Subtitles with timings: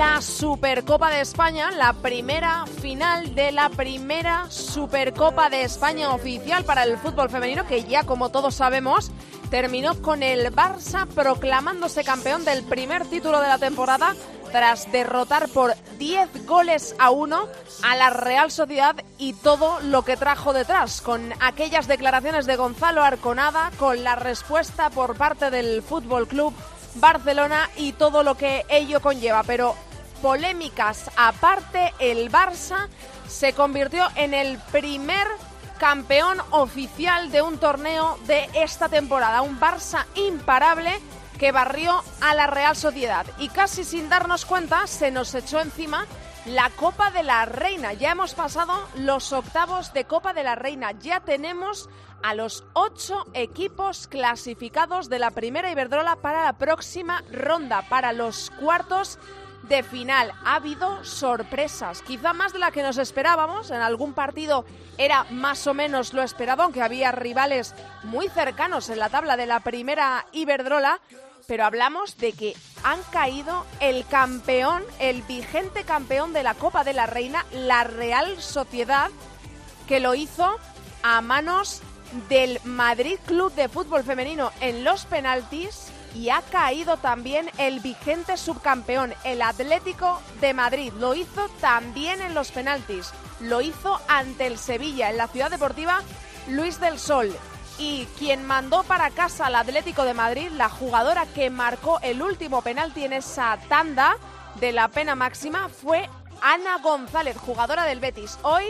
[0.00, 6.84] la Supercopa de España, la primera final de la primera Supercopa de España oficial para
[6.84, 9.10] el fútbol femenino, que ya como todos sabemos
[9.50, 14.16] terminó con el Barça proclamándose campeón del primer título de la temporada
[14.50, 17.48] tras derrotar por 10 goles a 1
[17.82, 23.02] a la Real Sociedad y todo lo que trajo detrás, con aquellas declaraciones de Gonzalo
[23.02, 26.54] Arconada, con la respuesta por parte del Fútbol Club
[26.94, 29.42] Barcelona y todo lo que ello conlleva.
[29.42, 29.76] Pero
[30.22, 32.88] polémicas aparte, el Barça
[33.28, 35.26] se convirtió en el primer
[35.78, 39.42] campeón oficial de un torneo de esta temporada.
[39.42, 41.00] Un Barça imparable
[41.38, 43.24] que barrió a la Real Sociedad.
[43.38, 46.06] Y casi sin darnos cuenta se nos echó encima
[46.44, 47.94] la Copa de la Reina.
[47.94, 50.92] Ya hemos pasado los octavos de Copa de la Reina.
[50.92, 51.88] Ya tenemos
[52.22, 58.50] a los ocho equipos clasificados de la primera Iberdrola para la próxima ronda, para los
[58.60, 59.18] cuartos
[59.62, 60.32] de final.
[60.44, 63.70] Ha habido sorpresas, quizá más de la que nos esperábamos.
[63.70, 64.64] En algún partido
[64.98, 69.46] era más o menos lo esperado, aunque había rivales muy cercanos en la tabla de
[69.46, 71.00] la primera Iberdrola.
[71.46, 76.92] Pero hablamos de que han caído el campeón, el vigente campeón de la Copa de
[76.92, 79.10] la Reina, la Real Sociedad,
[79.88, 80.58] que lo hizo
[81.02, 81.82] a manos
[82.28, 88.36] del Madrid Club de Fútbol Femenino en los penaltis y ha caído también el vigente
[88.36, 90.92] subcampeón, el Atlético de Madrid.
[90.98, 93.10] Lo hizo también en los penaltis.
[93.40, 96.02] Lo hizo ante el Sevilla, en la ciudad deportiva
[96.48, 97.34] Luis del Sol.
[97.78, 102.60] Y quien mandó para casa al Atlético de Madrid, la jugadora que marcó el último
[102.62, 104.16] penalti en esa tanda
[104.56, 106.08] de la pena máxima, fue
[106.42, 108.38] Ana González, jugadora del Betis.
[108.42, 108.64] Hoy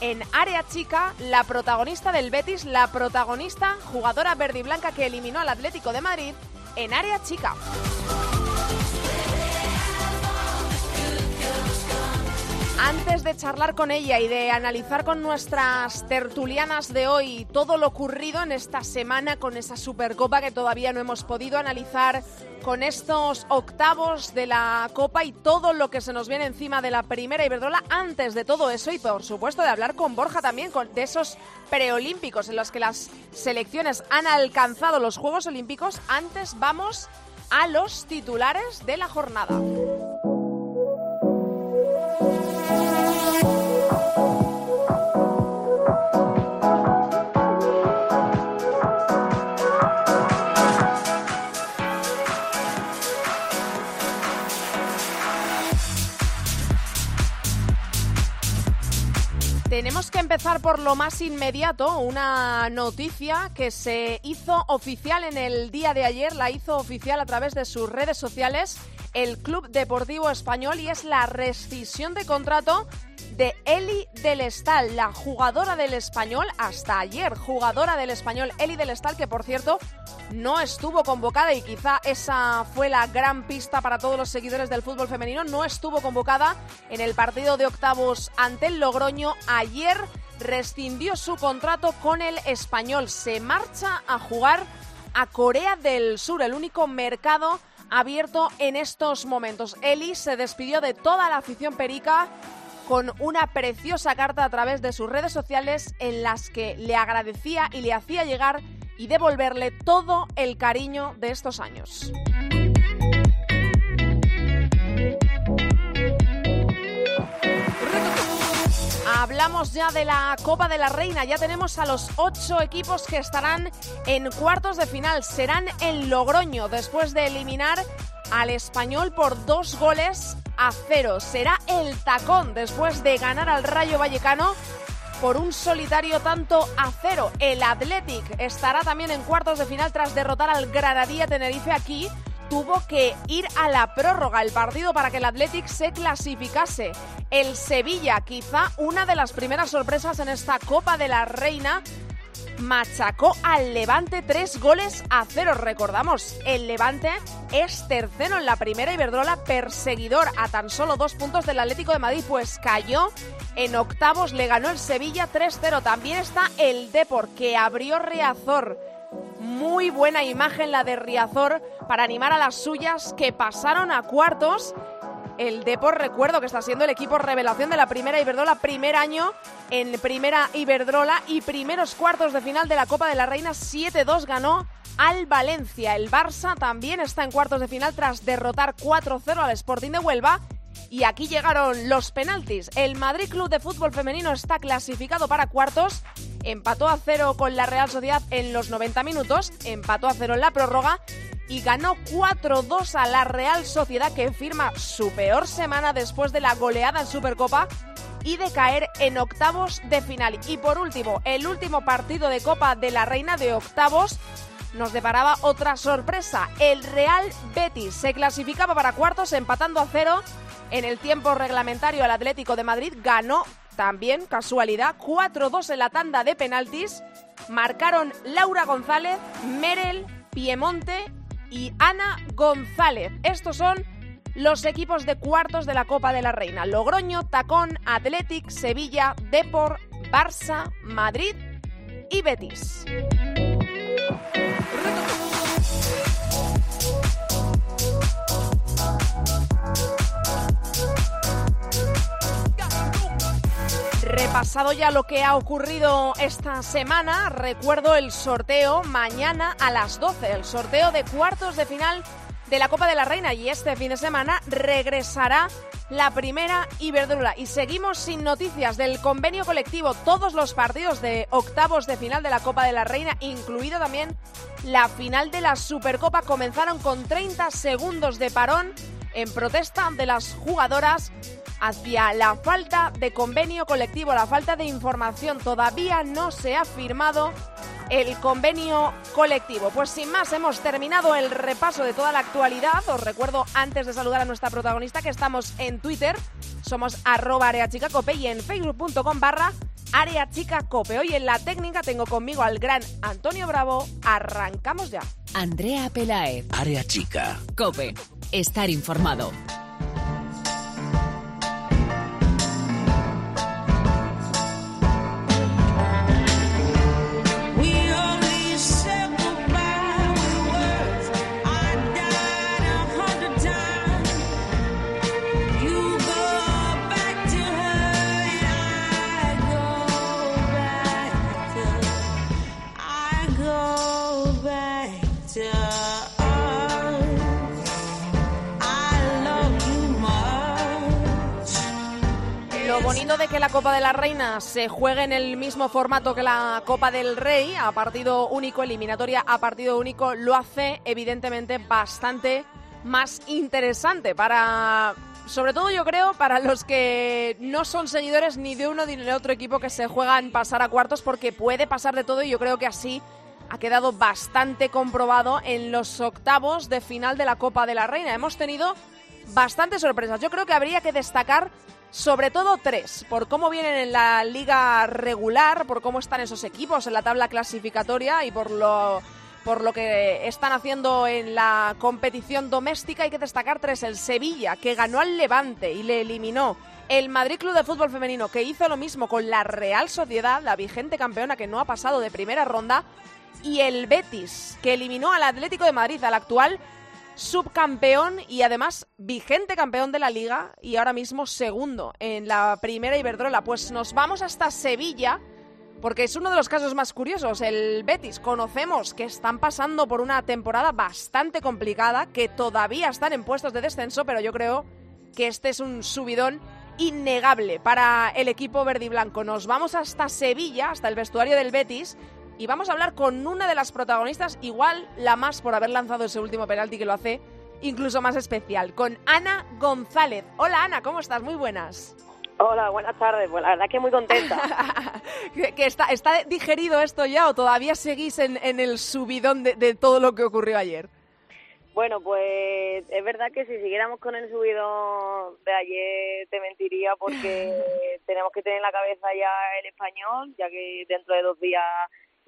[0.00, 5.40] en área chica, la protagonista del Betis, la protagonista, jugadora verde y blanca que eliminó
[5.40, 6.34] al Atlético de Madrid,
[6.78, 7.54] en área chica.
[12.80, 17.88] Antes de charlar con ella y de analizar con nuestras tertulianas de hoy todo lo
[17.88, 22.22] ocurrido en esta semana con esa Supercopa que todavía no hemos podido analizar,
[22.62, 26.90] con estos octavos de la Copa y todo lo que se nos viene encima de
[26.90, 30.70] la primera Iberdrola, antes de todo eso y por supuesto de hablar con Borja también
[30.94, 31.36] de esos
[31.70, 37.08] preolímpicos en los que las selecciones han alcanzado los Juegos Olímpicos, antes vamos
[37.50, 39.60] a los titulares de la jornada.
[59.68, 65.70] Tenemos que empezar por lo más inmediato, una noticia que se hizo oficial en el
[65.70, 68.76] día de ayer, la hizo oficial a través de sus redes sociales
[69.14, 72.88] el Club Deportivo Español y es la rescisión de contrato
[73.38, 78.90] de Eli del Estal, la jugadora del Español hasta ayer, jugadora del Español Eli del
[78.90, 79.78] Estal que por cierto
[80.32, 84.82] no estuvo convocada y quizá esa fue la gran pista para todos los seguidores del
[84.82, 86.56] fútbol femenino, no estuvo convocada
[86.90, 89.96] en el partido de octavos ante el Logroño ayer
[90.40, 94.64] rescindió su contrato con el Español, se marcha a jugar
[95.14, 99.76] a Corea del Sur, el único mercado abierto en estos momentos.
[99.80, 102.28] Eli se despidió de toda la afición perica
[102.88, 107.68] con una preciosa carta a través de sus redes sociales en las que le agradecía
[107.70, 108.62] y le hacía llegar
[108.96, 112.10] y devolverle todo el cariño de estos años.
[119.18, 123.18] Hablamos ya de la Copa de la Reina, ya tenemos a los ocho equipos que
[123.18, 123.70] estarán
[124.06, 127.78] en cuartos de final, serán en Logroño después de eliminar
[128.30, 131.20] al español por dos goles a cero.
[131.20, 134.54] Será el tacón después de ganar al Rayo Vallecano
[135.20, 137.30] por un solitario tanto a cero.
[137.38, 142.08] El Athletic estará también en cuartos de final tras derrotar al Granadilla Tenerife aquí.
[142.48, 146.92] Tuvo que ir a la prórroga el partido para que el Athletic se clasificase.
[147.30, 151.82] El Sevilla, quizá una de las primeras sorpresas en esta Copa de la Reina,
[152.58, 155.54] machacó al Levante tres goles a cero.
[155.54, 157.10] Recordamos, el Levante
[157.52, 161.98] es tercero en la primera Iberdrola, perseguidor a tan solo dos puntos del Atlético de
[161.98, 163.10] Madrid, pues cayó
[163.56, 165.82] en octavos, le ganó el Sevilla 3-0.
[165.82, 168.78] También está el Depor, que abrió Riazor.
[169.40, 174.74] Muy buena imagen la de Riazor para animar a las suyas que pasaron a cuartos
[175.38, 179.32] el Depor, recuerdo que está siendo el equipo revelación de la primera Iberdrola, primer año
[179.70, 184.26] en primera Iberdrola y primeros cuartos de final de la Copa de la Reina, 7-2
[184.26, 184.66] ganó
[184.98, 185.96] al Valencia.
[185.96, 190.40] El Barça también está en cuartos de final tras derrotar 4-0 al Sporting de Huelva.
[190.90, 192.70] Y aquí llegaron los penaltis.
[192.76, 196.02] El Madrid Club de Fútbol Femenino está clasificado para cuartos.
[196.44, 199.52] Empató a cero con la Real Sociedad en los 90 minutos.
[199.64, 201.00] Empató a cero en la prórroga
[201.48, 206.54] y ganó 4-2 a la Real Sociedad que firma su peor semana después de la
[206.54, 207.68] goleada en Supercopa
[208.24, 210.38] y de caer en octavos de final.
[210.46, 214.18] Y por último, el último partido de Copa de la Reina de octavos
[214.74, 216.48] nos deparaba otra sorpresa.
[216.58, 217.24] El Real
[217.54, 220.22] Betis se clasificaba para cuartos empatando a cero
[220.70, 222.94] en el tiempo reglamentario al Atlético de Madrid.
[223.02, 223.44] Ganó
[223.76, 227.02] también, casualidad, 4-2 en la tanda de penaltis.
[227.48, 229.16] Marcaron Laura González,
[229.60, 231.12] Merel, Piemonte
[231.50, 233.12] y Ana González.
[233.22, 233.84] Estos son
[234.34, 236.66] los equipos de cuartos de la Copa de la Reina.
[236.66, 239.78] Logroño, Tacón, Athletic, Sevilla, Depor,
[240.10, 241.34] Barça, Madrid
[242.10, 242.84] y Betis.
[254.08, 260.32] Repasado ya lo que ha ocurrido esta semana, recuerdo el sorteo mañana a las 12,
[260.32, 262.02] el sorteo de cuartos de final
[262.46, 265.48] de la Copa de la Reina y este fin de semana regresará
[265.90, 267.34] la primera Iberdrola.
[267.36, 269.92] Y seguimos sin noticias del convenio colectivo.
[269.92, 274.16] Todos los partidos de octavos de final de la Copa de la Reina, incluido también
[274.64, 278.72] la final de la Supercopa, comenzaron con 30 segundos de parón
[279.12, 281.12] en protesta de las jugadoras
[281.60, 285.38] hacia la falta de convenio colectivo, la falta de información.
[285.38, 287.32] Todavía no se ha firmado
[287.90, 289.70] el convenio colectivo.
[289.70, 292.86] Pues sin más, hemos terminado el repaso de toda la actualidad.
[292.88, 296.16] Os recuerdo antes de saludar a nuestra protagonista que estamos en Twitter,
[296.62, 299.52] somos arroba areachicacope y en facebook.com barra
[299.92, 300.98] areachicacope.
[300.98, 303.86] Hoy en la técnica tengo conmigo al gran Antonio Bravo.
[304.02, 305.00] Arrancamos ya.
[305.34, 306.46] Andrea Pelaez.
[306.52, 307.38] Área chica.
[307.56, 307.94] Cope.
[308.32, 309.32] Estar informado.
[343.18, 346.62] De que la Copa de la Reina se juegue en el mismo formato que la
[346.64, 352.44] Copa del Rey, a partido único, eliminatoria a partido único, lo hace evidentemente bastante
[352.84, 354.94] más interesante para,
[355.26, 359.12] sobre todo yo creo, para los que no son seguidores ni de uno ni de
[359.12, 362.38] otro equipo que se juegan pasar a cuartos, porque puede pasar de todo y yo
[362.38, 363.02] creo que así
[363.50, 368.14] ha quedado bastante comprobado en los octavos de final de la Copa de la Reina.
[368.14, 368.76] Hemos tenido
[369.34, 370.20] bastantes sorpresas.
[370.20, 371.50] Yo creo que habría que destacar
[371.90, 376.86] sobre todo tres, por cómo vienen en la liga regular, por cómo están esos equipos
[376.86, 379.02] en la tabla clasificatoria y por lo
[379.44, 383.04] por lo que están haciendo en la competición doméstica.
[383.04, 386.56] Hay que destacar tres, el Sevilla que ganó al Levante y le eliminó
[386.88, 390.56] el Madrid Club de Fútbol Femenino que hizo lo mismo con la Real Sociedad, la
[390.56, 392.84] vigente campeona que no ha pasado de primera ronda,
[393.42, 396.58] y el Betis que eliminó al Atlético de Madrid, al actual
[397.18, 402.96] subcampeón y además vigente campeón de la liga y ahora mismo segundo en la primera
[402.96, 403.42] Iberdrola.
[403.42, 405.20] Pues nos vamos hasta Sevilla
[405.82, 407.40] porque es uno de los casos más curiosos.
[407.40, 413.24] El Betis, conocemos que están pasando por una temporada bastante complicada, que todavía están en
[413.24, 414.64] puestos de descenso, pero yo creo
[415.16, 416.40] que este es un subidón
[416.78, 419.24] innegable para el equipo verde y blanco.
[419.24, 421.96] Nos vamos hasta Sevilla, hasta el vestuario del Betis,
[422.38, 426.04] y vamos a hablar con una de las protagonistas, igual la más por haber lanzado
[426.04, 427.20] ese último penalti que lo hace
[427.60, 430.24] incluso más especial, con Ana González.
[430.36, 431.20] Hola Ana, ¿cómo estás?
[431.22, 431.96] Muy buenas.
[432.38, 433.28] Hola, buenas tardes.
[433.28, 434.40] Pues la verdad que muy contenta.
[435.34, 440.14] ¿Que, está, ¿Está digerido esto ya o todavía seguís en, el subidón de, todo lo
[440.14, 440.88] que ocurrió ayer?
[441.74, 447.52] Bueno, pues es verdad que si siguiéramos con el subidón de ayer te mentiría porque
[448.06, 449.30] tenemos que tener en la cabeza ya
[449.60, 451.64] el español, ya que dentro de dos días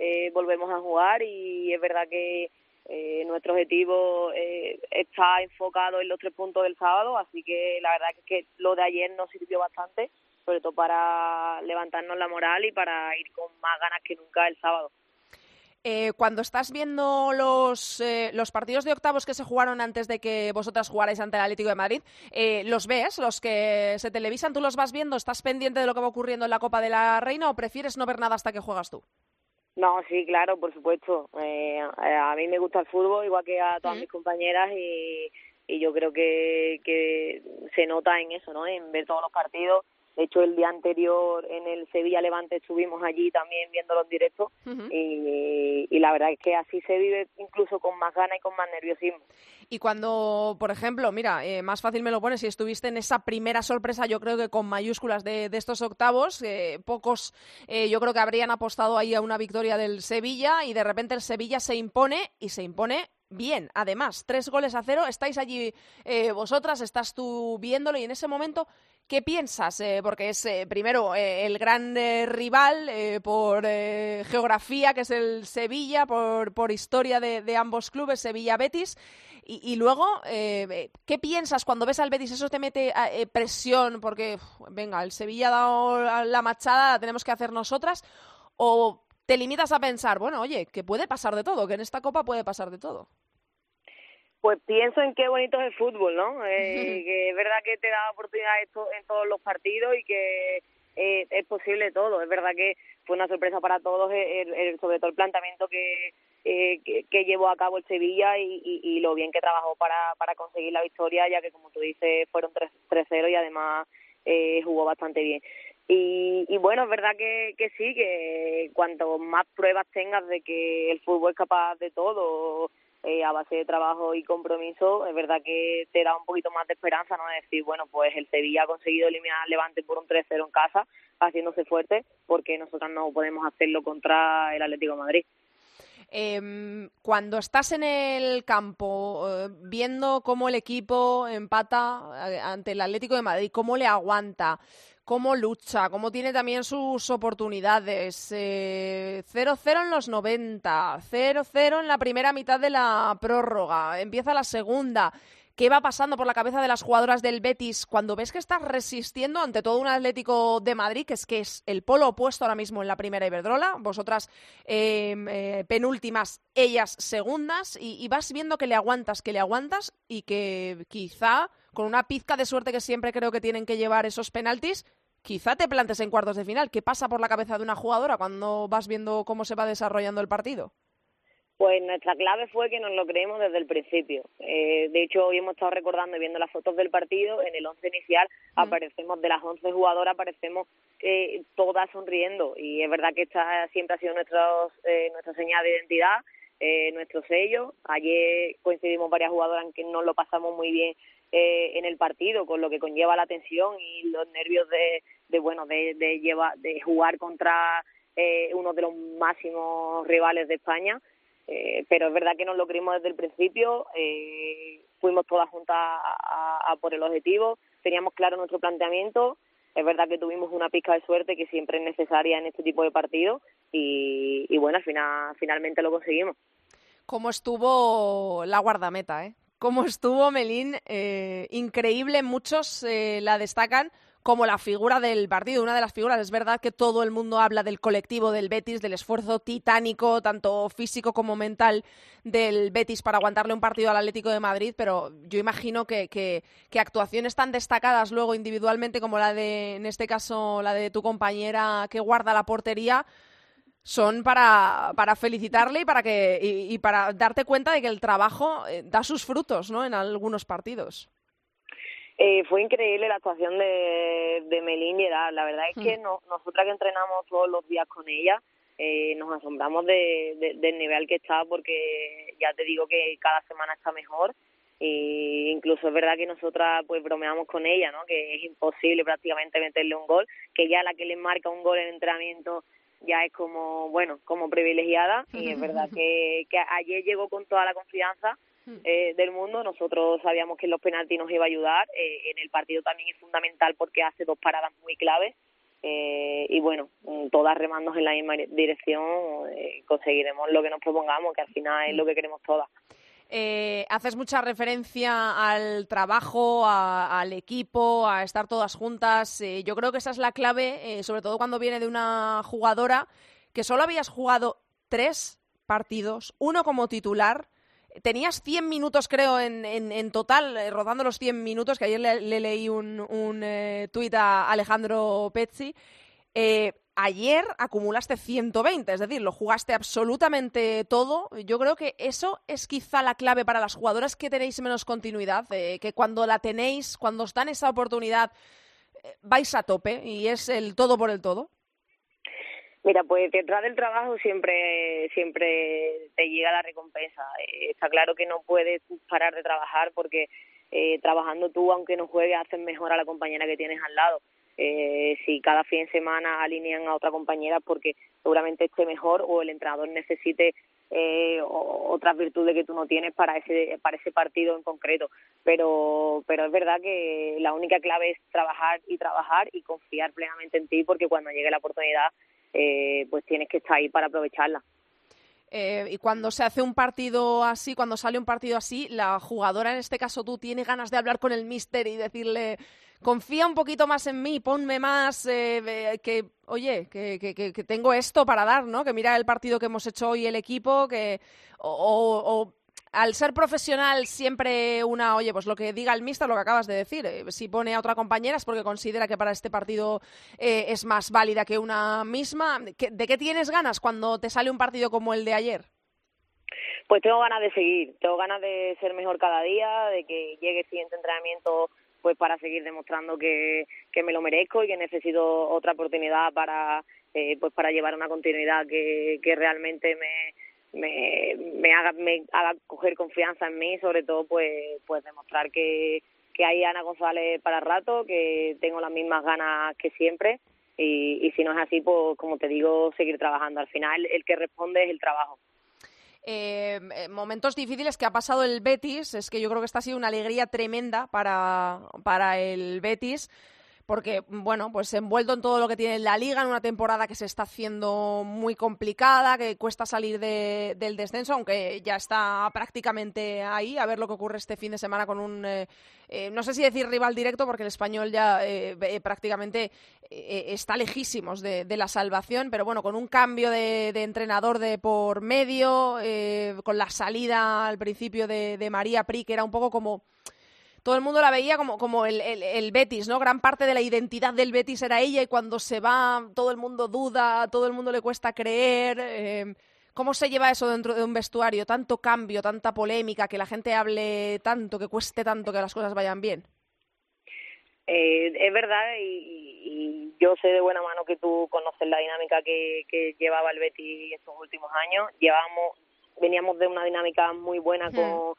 [0.00, 2.50] eh, volvemos a jugar y es verdad que
[2.87, 7.92] eh, nuestro objetivo eh, está enfocado en los tres puntos del sábado, así que la
[7.92, 10.11] verdad es que lo de ayer nos sirvió bastante,
[10.47, 14.59] sobre todo para levantarnos la moral y para ir con más ganas que nunca el
[14.59, 14.90] sábado.
[15.83, 20.19] Eh, cuando estás viendo los, eh, los partidos de octavos que se jugaron antes de
[20.19, 22.02] que vosotras jugarais ante el Atlético de Madrid,
[22.33, 23.19] eh, ¿los ves?
[23.19, 24.52] ¿Los que se televisan?
[24.52, 25.16] ¿Tú los vas viendo?
[25.16, 27.97] ¿Estás pendiente de lo que va ocurriendo en la Copa de la Reina o prefieres
[27.97, 29.02] no ver nada hasta que juegas tú?
[29.77, 31.29] No, sí, claro, por supuesto.
[31.33, 35.31] a mí me gusta el fútbol, igual que a todas mis compañeras, y,
[35.67, 37.43] y yo creo que, que
[37.75, 38.67] se nota en eso, ¿no?
[38.67, 39.85] En ver todos los partidos
[40.21, 44.53] de hecho, el día anterior en el Sevilla Levante estuvimos allí también viéndolo en directo
[44.91, 48.55] y, y, la verdad es que así se vive incluso con más ganas y con
[48.55, 49.25] más nerviosismo.
[49.71, 53.21] Y cuando, por ejemplo, mira, eh, más fácil me lo pones, si estuviste en esa
[53.21, 57.33] primera sorpresa, yo creo que con mayúsculas de, de estos octavos, eh, pocos
[57.67, 61.15] eh, yo creo que habrían apostado ahí a una victoria del Sevilla y de repente
[61.15, 63.71] el Sevilla se impone y se impone bien.
[63.75, 65.73] Además, tres goles a cero, estáis allí
[66.05, 68.67] eh, vosotras, estás tú viéndolo y en ese momento,
[69.07, 69.81] ¿qué piensas?
[69.81, 71.97] Eh, porque es eh, primero el gran
[72.27, 72.91] rival
[73.23, 78.97] por geografía, que es el Sevilla, por, historia de, ambos clubes, Sevilla-Betis.
[79.43, 82.31] Y, luego, ¿qué piensas cuando ves al Betis?
[82.31, 82.93] ¿Eso te mete
[83.33, 84.01] presión?
[84.01, 84.39] Porque,
[84.71, 88.05] venga, el Sevilla ha dado la machada, la tenemos que hacer nosotras.
[88.57, 92.01] ¿O te limitas a pensar, bueno, oye, que puede pasar de todo, que en esta
[92.01, 93.07] copa puede pasar de todo.
[94.41, 96.45] Pues pienso en qué bonito es el fútbol, ¿no?
[96.47, 100.65] Eh, que es verdad que te da oportunidad esto en todos los partidos y que
[100.97, 102.21] eh, es posible todo.
[102.21, 104.11] Es verdad que fue una sorpresa para todos,
[104.81, 106.13] sobre todo el planteamiento que,
[106.45, 110.35] eh, que, llevó a cabo el Sevilla y, y, lo bien que trabajó para, para
[110.35, 113.87] conseguir la victoria, ya que como tú dices fueron 3-0 y además
[114.25, 115.43] eh, jugó bastante bien.
[115.93, 120.93] Y, y, bueno, es verdad que, que sí, que cuanto más pruebas tengas de que
[120.93, 122.71] el fútbol es capaz de todo,
[123.03, 126.69] eh, a base de trabajo y compromiso, es verdad que te da un poquito más
[126.69, 127.29] de esperanza, ¿no?
[127.31, 130.53] Es decir, bueno, pues el Sevilla ha conseguido eliminar al Levante por un 3-0 en
[130.53, 130.87] casa,
[131.19, 135.25] haciéndose fuerte, porque nosotros no podemos hacerlo contra el Atlético de Madrid.
[136.13, 142.81] Eh, cuando estás en el campo eh, viendo cómo el equipo empata eh, ante el
[142.81, 144.59] Atlético de Madrid, cómo le aguanta,
[145.04, 148.30] cómo lucha, cómo tiene también sus oportunidades.
[148.30, 154.45] 0-0 eh, en los 90, 0-0 en la primera mitad de la prórroga, empieza la
[154.45, 155.12] segunda.
[155.61, 158.62] ¿Qué va pasando por la cabeza de las jugadoras del Betis cuando ves que estás
[158.62, 162.54] resistiendo ante todo un Atlético de Madrid, que es que es el polo opuesto ahora
[162.54, 163.76] mismo en la primera Iberdrola?
[163.78, 164.30] Vosotras
[164.64, 169.92] em, eh, penúltimas, ellas segundas, y, y, vas viendo que le aguantas, que le aguantas
[170.09, 174.07] y que quizá con una pizca de suerte que siempre creo que tienen que llevar
[174.07, 174.85] esos penaltis,
[175.23, 176.71] quizá te plantes en cuartos de final.
[176.71, 180.21] ¿Qué pasa por la cabeza de una jugadora cuando vas viendo cómo se va desarrollando
[180.21, 180.73] el partido?
[181.61, 184.23] Pues nuestra clave fue que nos lo creemos desde el principio.
[184.39, 187.43] Eh, de hecho, hoy hemos estado recordando y viendo las fotos del partido.
[187.43, 190.67] En el once inicial aparecemos, de las once jugadoras, aparecemos
[191.00, 192.55] eh, todas sonriendo.
[192.57, 196.25] Y es verdad que esta siempre ha sido nuestro, eh, nuestra señal de identidad,
[196.61, 197.75] eh, nuestro sello.
[197.85, 200.95] Ayer coincidimos varias jugadoras en que nos lo pasamos muy bien
[201.33, 205.39] eh, en el partido, con lo que conlleva la tensión y los nervios de, de
[205.39, 207.85] bueno, de, de, llevar, de jugar contra
[208.17, 211.01] eh, uno de los máximos rivales de España.
[211.47, 215.75] Eh, pero es verdad que nos lo creímos desde el principio, eh, fuimos todas juntas
[215.77, 219.37] a, a, por el objetivo, teníamos claro nuestro planteamiento,
[219.75, 222.85] es verdad que tuvimos una pizca de suerte que siempre es necesaria en este tipo
[222.85, 226.37] de partidos y, y bueno, al final, finalmente lo conseguimos.
[227.05, 229.35] ¿Cómo estuvo la guardameta, eh?
[229.61, 235.75] Cómo estuvo Melín, eh, increíble, muchos eh, la destacan como la figura del partido, una
[235.75, 236.19] de las figuras.
[236.19, 240.69] Es verdad que todo el mundo habla del colectivo del Betis, del esfuerzo titánico, tanto
[240.71, 241.85] físico como mental,
[242.25, 246.43] del Betis para aguantarle un partido al Atlético de Madrid, pero yo imagino que, que,
[246.71, 251.02] que actuaciones tan destacadas luego individualmente como la de, en este caso, la de tu
[251.02, 253.07] compañera que guarda la portería,
[253.83, 258.67] son para, para felicitarle y para que y, para darte cuenta de que el trabajo
[258.69, 259.85] eh, da sus frutos ¿no?
[259.85, 261.09] en algunos partidos.
[262.19, 266.03] Eh, fue increíble la actuación de, de Melín La verdad es que mm.
[266.03, 268.43] no, nosotras que entrenamos todos los días con ella,
[268.77, 273.73] eh, nos asombramos de, del nivel que está porque ya te digo que cada semana
[273.73, 274.35] está mejor
[274.81, 278.05] e incluso es verdad que nosotras pues bromeamos con ella, ¿no?
[278.07, 281.79] Que es imposible prácticamente meterle un gol, que ya la que le marca un gol
[281.79, 282.65] en entrenamiento
[283.00, 287.64] ya es como, bueno, como privilegiada y es verdad que, que ayer llegó con toda
[287.64, 288.76] la confianza hmm.
[288.85, 289.62] eh, del mundo.
[289.62, 291.88] Nosotros sabíamos que en los penaltis nos iba a ayudar.
[291.97, 295.35] Eh, en el partido también es fundamental porque hace dos paradas muy claves.
[295.83, 296.88] eh, y bueno,
[297.30, 299.02] todas remando en la misma dirección
[299.57, 302.69] eh, conseguiremos lo que nos propongamos, que al final es lo que queremos todas.
[303.33, 309.41] Eh, haces mucha referencia al trabajo, al equipo, a estar todas juntas.
[309.41, 312.43] Eh, yo creo que esa es la clave, eh, sobre todo cuando viene de una
[312.45, 313.07] jugadora
[313.53, 317.49] que solo habías jugado tres partidos, uno como titular.
[318.03, 323.01] Tenías 100 minutos, creo, en, total, rodando los 100 minutos, que ayer le, leí un,
[323.01, 323.45] un
[323.93, 325.75] tuit a Alejandro Pezzi
[327.04, 331.28] ayer acumulaste 120, es decir, lo jugaste absolutamente todo.
[331.45, 335.45] Yo creo que eso es quizá la clave para las jugadoras que tenéis menos continuidad,
[335.50, 338.30] eh, que cuando la tenéis, cuando os dan esa oportunidad,
[339.02, 341.50] eh, vais a tope y es el todo por el todo.
[342.83, 347.23] Mira, pues detrás del trabajo siempre siempre te llega la recompensa.
[347.47, 350.28] Eh, está claro que no puedes parar de trabajar porque
[351.02, 354.23] trabajando tú, aunque no juegues, haces mejor a la compañera que tienes al lado
[354.62, 359.40] eh, si cada fin de semana alinean a otra compañera porque seguramente esté mejor o
[359.40, 360.55] el entrenador necesite
[360.90, 365.09] eh, otras virtudes que tú no tienes para ese para ese partido en concreto.
[365.45, 370.59] Pero pero es verdad que la única clave es trabajar y trabajar y confiar plenamente
[370.59, 372.12] en ti porque cuando llegue la oportunidad
[372.52, 374.62] eh, pues tienes que estar ahí para aprovecharla.
[375.50, 379.73] Eh, y cuando se hace un partido así, cuando sale un partido así, la jugadora,
[379.73, 382.59] en este caso tú, tiene ganas de hablar con el mister y decirle,
[383.02, 388.26] confía un poquito más en mí, ponme más, eh, que, oye, que, que, tengo esto
[388.26, 388.85] para dar, ¿no?
[388.85, 391.21] Que mira el partido que hemos hecho hoy el equipo, que,
[391.59, 392.52] o,
[392.92, 396.66] al ser profesional siempre una, oye, pues lo que diga el mister, lo que acabas
[396.66, 400.00] de decir, eh, si pone a otra compañera es porque considera que para este partido
[400.38, 402.59] eh, es más válida que una misma.
[402.59, 405.62] ¿De qué tienes ganas cuando te sale un partido como el de ayer?
[406.88, 410.61] Pues tengo ganas de seguir, tengo ganas de ser mejor cada día, de que llegue
[410.61, 415.49] el siguiente entrenamiento pues para seguir demostrando que, que me lo merezco y que necesito
[415.49, 416.83] otra oportunidad para
[417.14, 420.35] eh, pues para llevar una continuidad que, que realmente me,
[420.80, 426.02] me, me haga me haga coger confianza en mí sobre todo pues pues demostrar que,
[426.35, 430.40] que hay Ana González para rato que tengo las mismas ganas que siempre.
[430.76, 433.61] Y, y si no es así pues como te digo seguir trabajando.
[433.61, 435.38] Al final el que responde es el trabajo
[436.23, 439.83] eh, momentos difíciles que ha pasado el Betis, es que yo creo que esta ha
[439.83, 443.30] sido una alegría tremenda para, para el Betis
[443.91, 447.17] porque, bueno, pues envuelto en todo lo que tiene la liga, en una temporada que
[447.17, 453.79] se está haciendo muy complicada, que cuesta salir del descenso, aunque ya está prácticamente ahí,
[453.79, 455.67] a ver lo que ocurre este fin de semana con un, eh,
[456.09, 459.73] eh, no sé si decir rival directo, porque el español ya eh, prácticamente
[460.09, 465.97] está lejísimos de, la salvación, pero bueno, con un cambio de, entrenador de por medio,
[466.63, 470.05] con la salida al principio de, de María Pri, que era un poco como
[470.82, 473.19] todo el mundo la veía como, como el, el, Betis, ¿no?
[473.19, 476.56] Gran parte de la identidad del Betis era ella y cuando se va todo el
[476.56, 478.99] mundo duda, todo el mundo le cuesta creer.
[479.00, 479.54] Eh,
[479.93, 481.66] ¿Cómo se lleva eso dentro de un vestuario?
[481.66, 485.95] Tanto cambio, tanta polémica, que la gente hable tanto, que cueste tanto que las cosas
[485.95, 486.45] vayan bien.
[487.86, 492.82] Eh, es verdad y, yo sé de buena mano que tú conoces la dinámica que,
[492.88, 495.10] que llevaba el Betis estos últimos años.
[495.19, 495.78] Llevamos,
[496.21, 498.34] veníamos de una dinámica muy buena con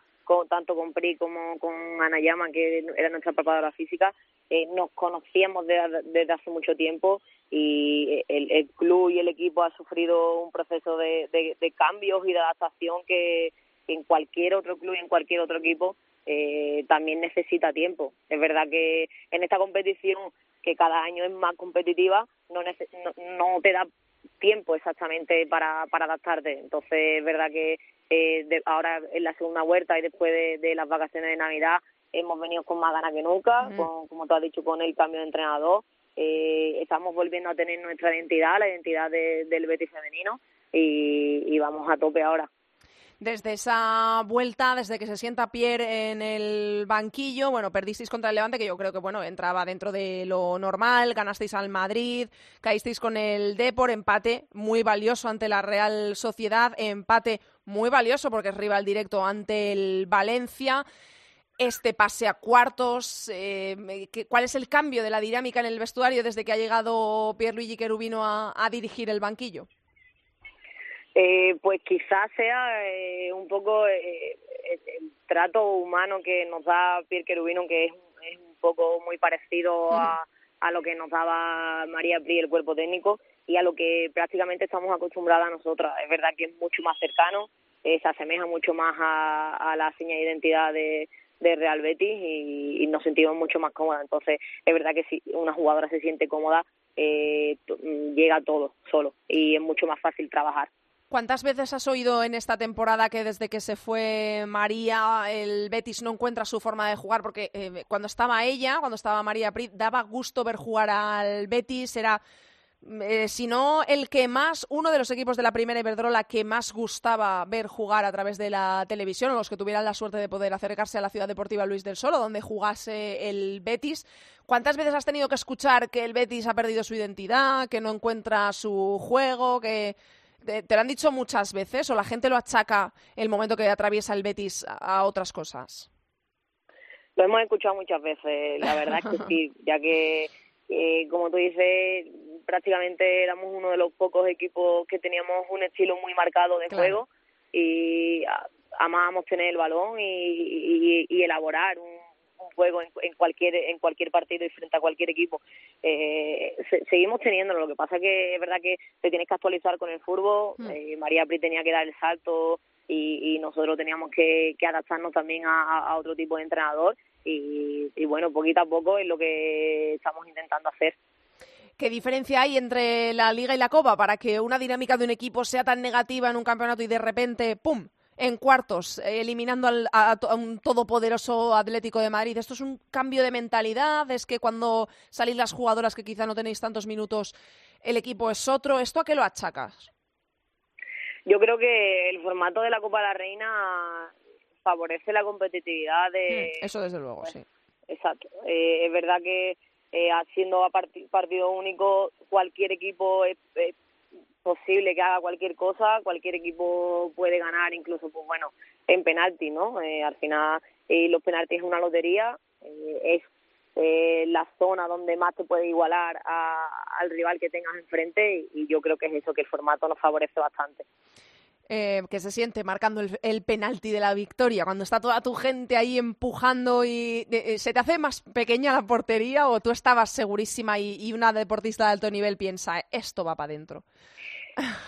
[0.50, 4.14] tanto con Pri como con Anayama, que era nuestra preparadora física,
[4.50, 10.42] eh, nos conocíamos desde hace mucho tiempo y el, club y el equipo ha sufrido
[10.42, 11.30] un proceso de,
[11.76, 13.54] cambios y de adaptación que,
[13.88, 18.14] en cualquier otro club y en cualquier otro equipo eh, también necesita tiempo.
[18.30, 20.32] Es verdad que en esta competición,
[20.64, 23.88] que cada año es más competitiva, no, no, te da
[24.40, 26.60] tiempo exactamente para, para adaptarte.
[26.60, 27.78] Entonces, es verdad que
[28.10, 31.80] eh, ahora en la segunda vuelta y después de, las vacaciones de Navidad
[32.12, 33.70] hemos venido con más ganas que nunca,
[34.10, 35.84] como tú has dicho, con el cambio de entrenador.
[36.18, 40.40] Eh, estamos volviendo a tener nuestra identidad, la identidad del Betis femenino
[40.74, 42.50] y vamos a tope ahora
[43.22, 48.36] desde esa vuelta, desde que se sienta Pierre en el banquillo, bueno, perdisteis contra el
[48.36, 52.30] Levante, que yo creo que, bueno, entraba dentro de lo normal, ganasteis al Madrid,
[52.62, 58.50] caísteis con el Depor, empate muy valioso ante la Real Sociedad, empate muy valioso porque
[58.50, 60.84] es rival directo ante el Valencia
[61.60, 63.30] este pase a cuartos?
[63.32, 67.36] Eh, ¿Cuál es el cambio de la dinámica en el vestuario desde que ha llegado
[67.38, 69.68] Pierluigi Cherubino a dirigir el banquillo?
[71.14, 74.38] Eh, pues quizás sea eh, un poco eh,
[74.72, 77.92] el, trato humano que nos da Pierre Querubino, que es,
[78.38, 80.24] un poco muy parecido a,
[80.60, 84.66] a, lo que nos daba María Pri, el cuerpo técnico, y a lo que prácticamente
[84.66, 85.94] estamos acostumbradas nosotras.
[86.04, 87.50] Es verdad que es mucho más cercano,
[87.82, 91.10] se asemeja mucho más a, a la seña de identidad de,
[91.42, 94.02] de Real Betis y, nos sentimos mucho más cómodas.
[94.02, 96.64] Entonces, es verdad que si una jugadora se siente cómoda,
[96.96, 100.70] eh, mm, llega todo solo y es mucho más fácil trabajar.
[101.12, 106.02] ¿Cuántas veces has oído en esta temporada que desde que se fue María el Betis
[106.02, 107.22] no encuentra su forma de jugar?
[107.22, 111.98] Porque eh, cuando estaba ella, cuando estaba María Prit, daba gusto ver jugar al Betis,
[111.98, 112.22] era
[113.02, 116.46] eh, si no el que más, uno de los equipos de la primera Iberdrola que
[116.46, 120.16] más gustaba ver jugar a través de la televisión, o los que tuvieran la suerte
[120.16, 124.06] de poder acercarse a la ciudad deportiva Luis del Sol, donde jugase el Betis.
[124.46, 127.92] ¿Cuántas veces has tenido que escuchar que el Betis ha perdido su identidad, que no
[127.92, 129.98] encuentra su juego, que
[130.46, 134.14] ¿Te, lo han dicho muchas veces o la gente lo achaca el momento que atraviesa
[134.14, 135.92] el Betis a, otras cosas?
[137.16, 140.28] Lo hemos escuchado muchas veces, la verdad es que sí, ya que,
[141.10, 142.08] como tú dices,
[142.46, 147.10] prácticamente éramos uno de los pocos equipos que teníamos un estilo muy marcado de juego
[147.52, 148.24] y
[148.80, 152.01] amábamos tener el balón y, y elaborar un,
[152.54, 155.42] juego en, cualquier en cualquier partido y frente a cualquier equipo.
[155.84, 156.56] Eh,
[156.90, 160.00] seguimos teniéndolo, lo que pasa que es verdad que te tienes que actualizar con el
[160.00, 160.70] fútbol, hmm.
[160.72, 165.96] eh, María Pri tenía que dar el salto y, nosotros teníamos que, adaptarnos también a,
[165.98, 170.70] otro tipo de entrenador y, y bueno, poquito a poco es lo que estamos intentando
[170.70, 170.94] hacer.
[171.78, 175.10] ¿Qué diferencia hay entre la Liga y la Copa para que una dinámica de un
[175.10, 177.88] equipo sea tan negativa en un campeonato y de repente, ¡pum!,
[178.22, 182.38] en cuartos, eliminando al, a, un todopoderoso Atlético de Madrid.
[182.38, 184.10] ¿Esto es un cambio de mentalidad?
[184.12, 187.34] ¿Es que cuando salís las jugadoras que quizá no tenéis tantos minutos,
[187.84, 188.80] el equipo es otro?
[188.80, 189.92] ¿Esto a qué lo achacas?
[191.26, 194.14] Yo creo que el formato de la Copa de la Reina
[194.62, 196.54] favorece la competitividad de...
[196.62, 197.44] Mm, eso desde luego, sí.
[197.88, 198.30] Exacto.
[198.46, 199.58] Eh, es verdad que
[199.92, 203.38] eh, siendo a partido único, cualquier equipo es,
[204.44, 208.52] posible que haga cualquier cosa, cualquier equipo puede ganar, incluso, pues bueno,
[208.88, 209.82] en penalti, ¿no?
[209.82, 213.24] Eh, al final, eh, los penaltis es una lotería, eh, es
[213.76, 216.22] eh, la zona donde más te puede igualar
[217.00, 220.00] al rival que tengas enfrente y, yo creo que es eso, que el formato nos
[220.00, 220.86] favorece bastante.
[221.70, 225.78] Eh, que se siente marcando el, penalti de la victoria, cuando está toda tu gente
[225.78, 227.26] ahí empujando y
[227.58, 231.86] se te hace más pequeña la portería o tú estabas segurísima y, y una deportista
[231.86, 233.86] de alto nivel piensa, esto va para adentro.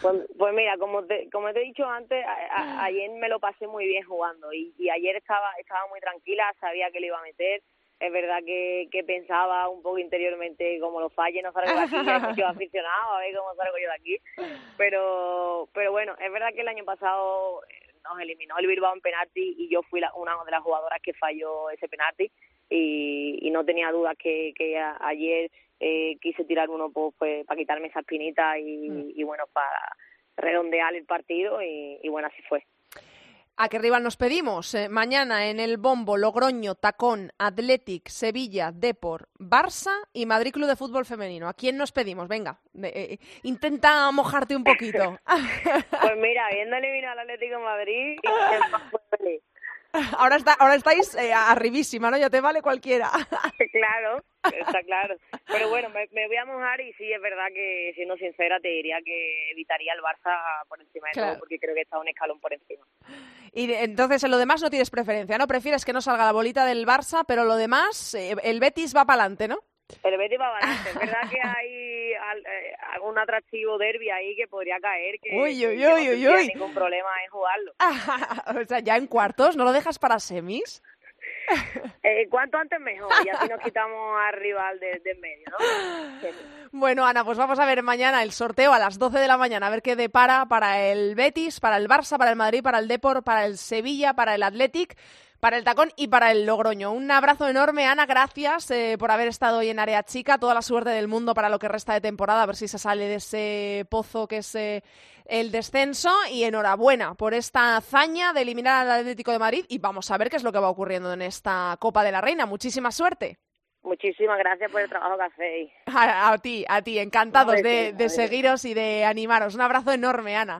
[0.01, 2.25] Pues, pues, mira, como te, como te he dicho antes,
[2.79, 6.91] ayer me lo pasé muy bien jugando y, y ayer estaba, estaba muy tranquila, sabía
[6.91, 7.61] que lo iba a meter.
[7.99, 11.95] Es verdad que, que pensaba un poco interiormente, como lo falle, no salgo de aquí,
[11.95, 14.17] hay muchos aficionados, a ver cómo salgo yo de aquí.
[14.77, 18.99] Pero, pero bueno, es verdad que el año pasado eh, nos eliminó el Bilbao en
[18.99, 22.29] penalti y yo fui la, una de las jugadoras que falló ese penalti
[22.73, 27.57] y, y no tenía dudas que, que ayer eh, quise tirar uno pues, pues, para
[27.57, 29.11] quitarme esa espinita y, mm.
[29.15, 29.95] y, bueno, para
[30.37, 32.65] redondear el partido y, y bueno, así fue.
[33.55, 34.73] ¿A qué rival nos pedimos?
[34.73, 40.75] Eh, mañana en el Bombo, Logroño, Tacón, Athletic, Sevilla, Depor, Barça y Madrid Club de
[40.75, 41.47] Fútbol Femenino.
[41.47, 42.27] ¿A quién nos pedimos?
[42.27, 45.19] Venga, eh, intenta mojarte un poquito.
[46.01, 48.19] pues mira, viendo eliminar al Atlético de Madrid,
[50.17, 52.17] Ahora, está, ahora estáis eh, arribísima, ¿no?
[52.17, 53.11] Ya te vale cualquiera.
[53.71, 55.15] claro, está claro.
[55.45, 58.97] Pero bueno, me, voy a mojar y sí, es verdad que, siendo sincera, te diría
[59.05, 60.35] que evitaría el Barça
[60.67, 62.83] por encima de todo, porque creo que está un escalón por encima.
[63.51, 65.45] Y entonces en lo demás no tienes preferencia, ¿no?
[65.45, 69.05] Prefieres que no salga la bolita del Barça, pero lo demás, eh, el Betis va
[69.05, 69.59] para adelante, ¿no?
[70.03, 70.89] El Betis va adelante.
[70.89, 75.85] Es verdad que hay eh, algún atractivo derby ahí que podría caer, que, uy, uy,
[75.85, 77.73] uy, no ningún problema en jugarlo.
[78.61, 80.81] o sea, ya en cuartos, ¿no lo dejas para semis?
[82.05, 85.57] Eh, cuanto antes mejor, y así nos quitamos al rival de, de medio, ¿no?
[86.71, 89.67] Bueno, Ana, pues vamos a ver mañana el sorteo a las 12 de la mañana,
[89.67, 92.87] a ver qué depara para el Betis, para el Barça, para el Madrid, para el
[92.87, 94.97] Depor, para el Sevilla, para el Athletic
[95.43, 96.93] para el tacón y para el Logroño.
[96.93, 100.37] Un abrazo enorme, Ana, gracias eh, por haber estado hoy en Área Chica.
[100.37, 102.79] Toda la suerte del mundo para lo que resta de temporada, a ver si se
[102.79, 104.83] sale de ese pozo que es eh,
[105.25, 106.11] el descenso.
[106.31, 110.29] Y enhorabuena por esta hazaña de eliminar al Atlético de Madrid y vamos a ver
[110.29, 112.45] qué es lo que va ocurriendo en esta Copa de la Reina.
[112.45, 113.37] Muchísima suerte.
[113.81, 115.71] Muchísimas gracias por el trabajo que hacéis.
[115.87, 119.55] A, ti, a ti, encantados de seguiros y de animaros.
[119.55, 120.59] Un abrazo enorme, Ana.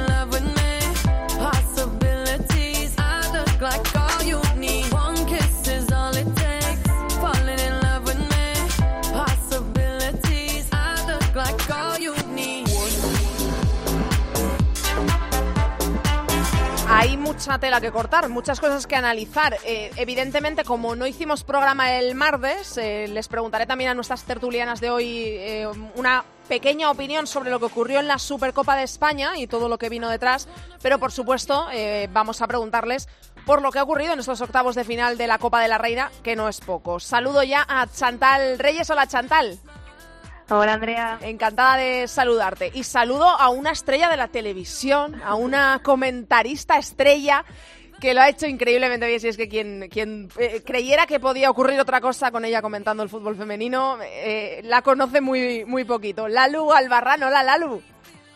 [17.47, 19.57] Mucha tela que cortar, muchas cosas que analizar.
[19.65, 24.79] Eh, evidentemente, como no hicimos programa el martes, eh, les preguntaré también a nuestras tertulianas
[24.79, 29.39] de hoy eh, una pequeña opinión sobre lo que ocurrió en la Supercopa de España
[29.39, 30.47] y todo lo que vino detrás,
[30.83, 31.65] pero por supuesto
[32.11, 33.07] vamos a preguntarles
[33.45, 35.77] por lo que ha ocurrido en estos octavos de final de la Copa de la
[35.77, 36.99] Reina, que no es poco.
[36.99, 38.89] Saludo ya a Chantal Reyes.
[38.89, 39.59] Hola Chantal.
[40.53, 41.17] Hola Andrea.
[41.21, 42.71] Encantada de saludarte.
[42.73, 47.45] Y saludo a una estrella de la televisión, a una comentarista estrella
[48.01, 49.21] que lo ha hecho increíblemente bien.
[49.21, 53.01] Si es que quien, quien eh, creyera que podía ocurrir otra cosa con ella comentando
[53.01, 56.27] el fútbol femenino, eh, la conoce muy, muy poquito.
[56.27, 57.81] Lalu Albarrán, hola Lalu.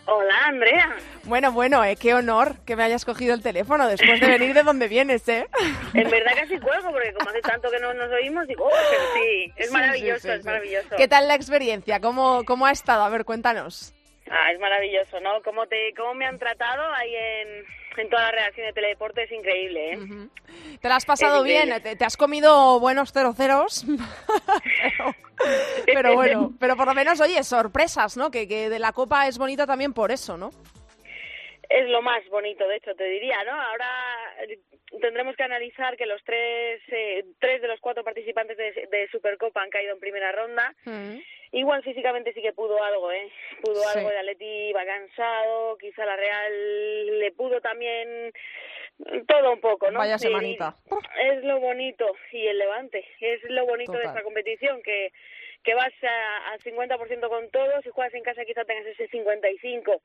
[0.07, 0.95] Hola, Andrea.
[1.23, 4.61] Bueno, bueno, eh, qué honor que me hayas cogido el teléfono después de venir de
[4.61, 5.47] donde vienes, ¿eh?
[5.95, 8.71] En verdad casi cuelgo, porque como hace tanto que no nos oímos, digo, oh,
[9.15, 10.89] sí, es maravilloso, es maravilloso.
[10.95, 11.99] ¿Qué tal la experiencia?
[11.99, 13.03] ¿Cómo, ¿Cómo ha estado?
[13.03, 13.93] A ver, cuéntanos.
[14.29, 15.41] Ah, es maravilloso, ¿no?
[15.43, 17.65] Cómo, te, cómo me han tratado ahí en,
[18.01, 19.99] en toda la redacción de Teledeporte es increíble, ¿eh?
[20.81, 21.69] ¿Te la has pasado bien?
[21.81, 23.85] ¿Te, has comido buenos cero ceros?
[25.85, 28.31] pero, bueno, pero por lo menos, oye, sorpresas, ¿no?
[28.31, 30.51] Que, que de la Copa es bonita también por eso, ¿no?
[31.69, 33.51] Es lo más bonito, de hecho, te diría, ¿no?
[33.51, 33.89] Ahora
[35.01, 39.69] tendremos que analizar que los tres, eh, tres de los cuatro participantes de, Supercopa han
[39.69, 40.73] caído en primera ronda.
[40.85, 41.17] Mm.
[41.55, 43.31] Igual físicamente sí que pudo algo, ¿eh?
[43.61, 48.33] Pudo algo, el Atleti va cansado, quizá la Real le pudo también
[49.25, 49.99] todo un poco, ¿no?
[49.99, 50.75] Vaya semanita.
[51.23, 55.13] es lo bonito, y el Levante, es lo bonito de esta competición, que
[55.63, 55.93] que vas
[56.51, 59.99] al 50% con todos, si juegas en casa quizá tengas ese 55%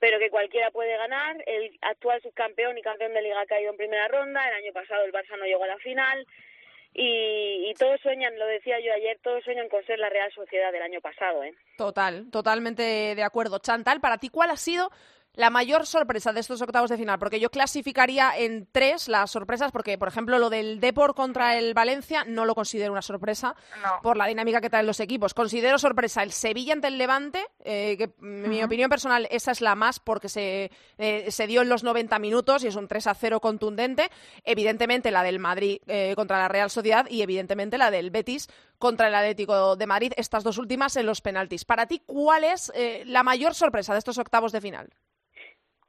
[0.00, 1.42] pero que cualquiera puede ganar.
[1.46, 4.46] El actual subcampeón y campeón de liga ha caído en primera ronda.
[4.48, 6.24] El año pasado el Barça no llegó a la final.
[6.94, 10.82] Y, todos sueñan, lo decía yo ayer, todos sueñan con ser la Real Sociedad del
[10.82, 11.44] año pasado.
[11.44, 11.54] ¿eh?
[11.76, 13.58] Total, totalmente de acuerdo.
[13.60, 14.90] Chantal, para ti, ¿cuál ha sido
[15.38, 17.20] la mayor sorpresa de estos octavos de final?
[17.20, 21.74] Porque yo clasificaría en tres las sorpresas, porque, por ejemplo, lo del Depor contra el
[21.74, 23.54] Valencia no lo considero una sorpresa
[24.02, 25.34] por la dinámica que traen los equipos.
[25.34, 29.60] Considero sorpresa el Sevilla ante el Levante, eh, que en mi opinión personal esa es
[29.60, 33.06] la más porque se, eh, se dio en los 90 minutos y es un 3
[33.06, 34.10] a 0 contundente.
[34.42, 38.48] Evidentemente la del Madrid eh, contra la Real Sociedad y evidentemente la del Betis
[38.78, 41.64] contra el Atlético de Madrid, estas dos últimas en los penaltis.
[41.64, 42.72] Para ti, ¿cuál es
[43.04, 44.88] la mayor sorpresa de estos octavos de final?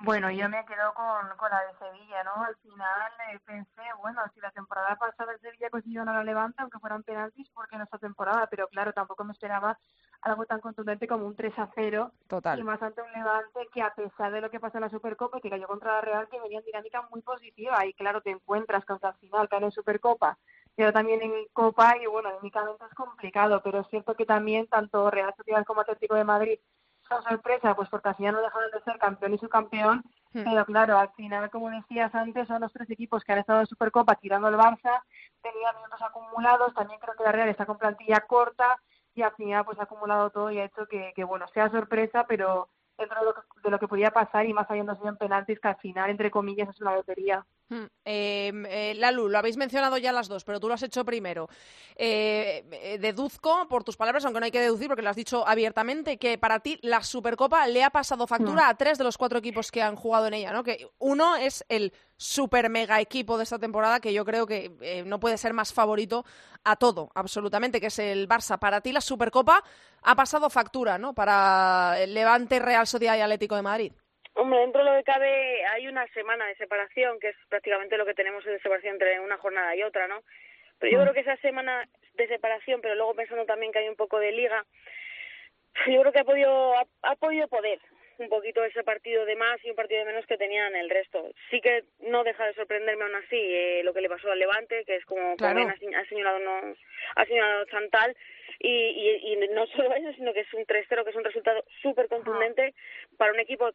[0.01, 2.43] Bueno, yo me quedo con, con la de Sevilla, ¿no?
[2.43, 6.61] Al final eh, pensé, bueno, si la temporada pasada el Sevilla consiguió no la levanta,
[6.63, 8.47] aunque fueran penaltis, porque no esta temporada?
[8.47, 9.77] Pero claro, tampoco me esperaba
[10.21, 12.11] algo tan contundente como un 3 a 0.
[12.27, 12.59] Total.
[12.59, 15.39] Y más ante un Levante que a pesar de lo que pasó en la Supercopa,
[15.41, 17.85] que cayó contra la Real, que venía en dinámica muy positiva.
[17.85, 20.37] Y claro, te encuentras contra el final, cae en Supercopa,
[20.75, 23.61] pero también en Copa, y bueno, únicamente es complicado.
[23.63, 26.59] Pero es cierto que también tanto Real Sociedad como Atlético de Madrid
[27.27, 30.43] sorpresa, pues porque al final no dejaron de ser campeón y subcampeón, hmm.
[30.43, 33.67] pero claro, al final, como decías antes, son los tres equipos que han estado en
[33.67, 35.01] Supercopa tirando el Barça,
[35.41, 38.79] tenían minutos acumulados, también creo que la Real está con plantilla corta
[39.15, 42.25] y al final pues ha acumulado todo y ha hecho que, que bueno, sea sorpresa,
[42.27, 45.17] pero dentro de lo, que, de lo que podía pasar y más habiendo sido en
[45.17, 47.45] penaltis, que al final, entre comillas, es una lotería.
[47.69, 47.85] Hmm.
[48.03, 51.47] Eh, Lalu, lo habéis mencionado ya las dos, pero tú lo has hecho primero.
[51.95, 55.47] Eh, eh, deduzco, por tus palabras, aunque no hay que deducir porque lo has dicho
[55.47, 58.69] abiertamente, que para ti la Supercopa le ha pasado factura hmm.
[58.69, 60.63] a tres de los cuatro equipos que han jugado en ella, ¿no?
[60.63, 65.03] Que uno es el super mega equipo de esta temporada, que yo creo que eh,
[65.05, 66.25] no puede ser más favorito
[66.63, 68.57] a todo, absolutamente, que es el Barça.
[68.57, 69.63] Para ti la Supercopa
[70.01, 71.13] ha pasado factura, ¿no?
[71.13, 73.93] Para el Levante, Real Sociedad y Atlético de Madrid.
[74.33, 78.05] Hombre, dentro de lo que cabe hay una semana de separación, que es prácticamente lo
[78.05, 80.21] que tenemos de separación entre una jornada y otra, ¿no?
[80.79, 81.01] Pero yo mm.
[81.01, 84.31] creo que esa semana de separación, pero luego pensando también que hay un poco de
[84.31, 84.65] liga,
[85.87, 87.79] yo creo que ha podido, ha, podido poder
[88.19, 91.31] un poquito ese partido de más y un partido de menos que tenían el resto.
[91.49, 94.83] Sí que no deja de sorprenderme aún así eh, lo que le pasó al Levante,
[94.85, 96.75] que es como también ha, señalado, no,
[97.15, 98.15] ha señalado Chantal,
[98.59, 102.07] y, y, no solo eso, sino que es un 3-0, que es un resultado súper
[102.09, 102.73] contundente
[103.17, 103.69] para un equipo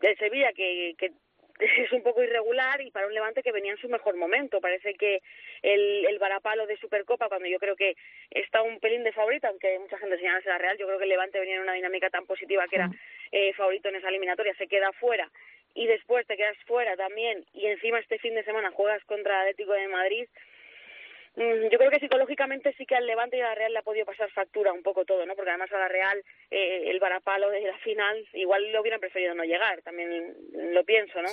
[0.00, 1.12] de Sevilla que, que
[1.84, 4.60] es un poco irregular y para un Levante que venía en su mejor momento.
[4.60, 5.22] Parece que
[5.62, 7.96] el, el varapalo de Supercopa, cuando yo creo que
[8.30, 11.10] está un pelín de favorito, aunque mucha gente señala la Real, yo creo que el
[11.10, 12.90] Levante venía en una dinámica tan positiva que era
[13.32, 15.30] eh, favorito en esa eliminatoria, se queda fuera
[15.74, 19.72] y después te quedas fuera también y encima este fin de semana juegas contra Atlético
[19.72, 20.26] de Madrid
[21.36, 24.06] yo creo que psicológicamente sí que al Levante y a la Real le ha podido
[24.06, 25.34] pasar factura un poco todo, ¿no?
[25.34, 29.34] Porque además a la Real eh, el varapalo de la final igual lo hubieran preferido
[29.34, 30.34] no llegar, también
[30.72, 31.28] lo pienso, ¿no?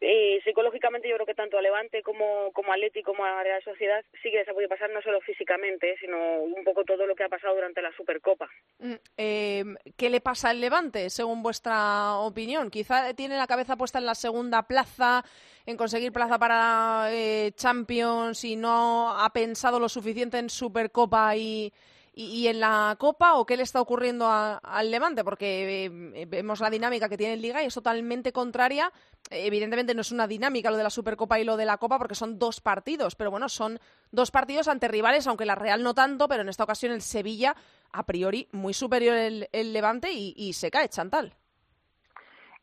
[0.00, 3.62] Y psicológicamente yo creo que tanto a Levante como, como a Leti como a Real
[3.62, 7.14] Sociedad sí que les ha podido pasar no solo físicamente, sino un poco todo lo
[7.14, 8.48] que ha pasado durante la Supercopa.
[8.78, 9.64] Mm, eh,
[9.96, 12.70] ¿Qué le pasa al Levante, según vuestra opinión?
[12.70, 15.24] Quizá tiene la cabeza puesta en la segunda plaza,
[15.66, 21.72] en conseguir plaza para eh, Champions y no ha pensado lo suficiente en Supercopa y
[22.20, 26.68] y, en la Copa o qué le está ocurriendo al Levante, porque eh, vemos la
[26.68, 28.92] dinámica que tiene en Liga y es totalmente contraria.
[29.30, 32.16] Evidentemente no es una dinámica lo de la Supercopa y lo de la Copa porque
[32.16, 33.78] son dos partidos, pero bueno, son
[34.10, 37.54] dos partidos ante rivales, aunque la Real no tanto, pero en esta ocasión el Sevilla,
[37.92, 41.34] a priori, muy superior el, el Levante y, se cae Chantal.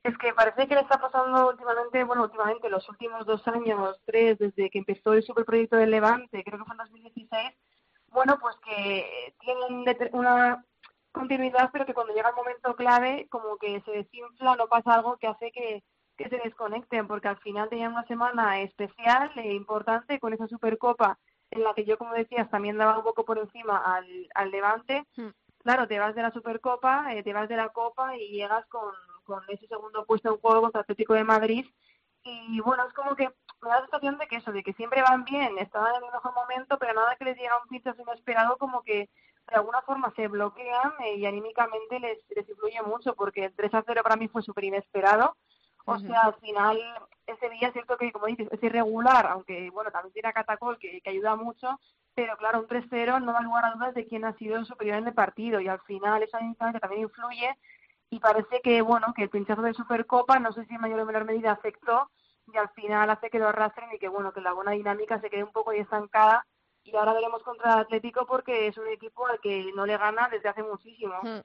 [0.04, 4.38] Es que parece que le está pasando últimamente, bueno, últimamente, los últimos dos años, tres,
[4.38, 7.54] desde que empezó el superproyecto del Levante, creo que fue en 2016,
[8.16, 10.66] bueno, pues que tienen una
[11.12, 15.18] continuidad, pero que cuando llega el momento clave, como que se desinfla, no pasa algo
[15.18, 15.84] que hace que,
[16.18, 21.20] que se desconecten, porque al final tenían una semana especial e importante con esa Supercopa
[21.52, 25.06] en la que yo, como decías, también daba un poco por encima al, al Levante.
[25.16, 25.30] Hmm.
[25.60, 28.94] Claro, te vas de la Supercopa, eh, te vas de la Copa y llegas con,
[29.24, 31.66] con ese segundo puesto en juego contra Atlético de Madrid.
[32.24, 33.30] Y bueno, es como que
[33.66, 36.12] me da la sensación de que eso, de que siempre van bien, están en el
[36.12, 39.10] mejor momento, pero nada que les llega un pinchazo inesperado, como que
[39.48, 43.74] de alguna forma se bloquean eh, y anímicamente les, les influye mucho, porque el 3
[43.74, 45.36] a 0 para mí fue súper inesperado.
[45.88, 46.80] O sea, al final,
[47.28, 50.80] ese día es cierto que, como dices, es irregular, aunque, bueno, también tiene a Catacol,
[50.80, 51.80] que, que ayuda mucho,
[52.16, 54.98] pero claro, un 3-0 no da lugar a dudas de quién ha sido el superior
[54.98, 57.56] en el partido, y al final esa distancia también influye,
[58.10, 61.06] y parece que, bueno, que el pinchazo de Supercopa, no sé si en mayor o
[61.06, 62.10] menor medida afectó,
[62.56, 65.30] y al final hace que lo arrastren y que bueno que la buena dinámica se
[65.30, 66.46] quede un poco estancada
[66.84, 70.30] y ahora veremos contra el Atlético porque es un equipo al que no le gana
[70.32, 71.16] desde hace muchísimo.
[71.22, 71.42] Hmm.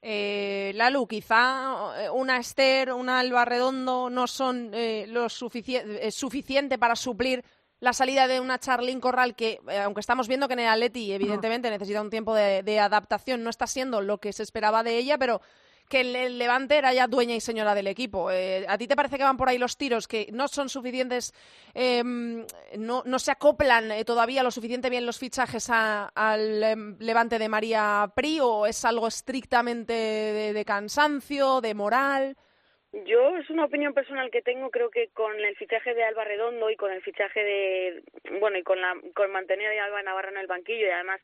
[0.00, 6.78] Eh, Lalu, quizá eh, una Esther, una Alba Redondo no son eh, lo eh, suficiente
[6.78, 7.44] para suplir
[7.80, 11.70] la salida de una Charlín Corral que, aunque estamos viendo que en el Atleti evidentemente
[11.70, 15.40] necesita un tiempo de adaptación, no está siendo lo que se esperaba de ella, pero
[15.88, 18.30] que el Levante era ya dueña y señora del equipo.
[18.30, 21.32] Eh, ¿A ti te parece que van por ahí los tiros que no son suficientes,
[21.74, 22.44] em,
[22.76, 28.06] no, se acoplan eh, todavía lo suficiente bien los fichajes al em, Levante de María
[28.14, 32.36] Pri o es algo estrictamente de, cansancio, de moral?
[32.92, 36.70] Yo es una opinión personal que tengo, creo que con el fichaje de Alba Redondo
[36.70, 38.02] y con el fichaje de,
[38.40, 41.20] bueno, y con la con mantener a Alba Navarra en el banquillo y además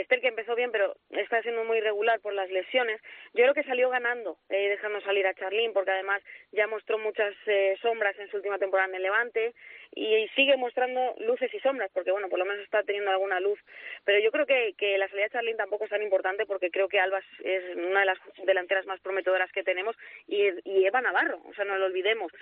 [0.00, 3.00] Esther que empezó bien pero está siendo muy irregular por las lesiones,
[3.34, 7.34] yo creo que salió ganando eh, dejando salir a Charlín porque además ya mostró muchas
[7.46, 9.54] eh, sombras en su última temporada en el Levante
[9.94, 13.58] y, sigue mostrando luces y sombras porque bueno, por lo menos está teniendo alguna luz,
[14.04, 16.88] pero yo creo que, que la salida de Charlín tampoco es tan importante porque creo
[16.88, 19.96] que Alba es una de las delanteras más prometedoras que tenemos
[20.26, 22.32] y, y Eva Navarro, o sea, no lo olvidemos.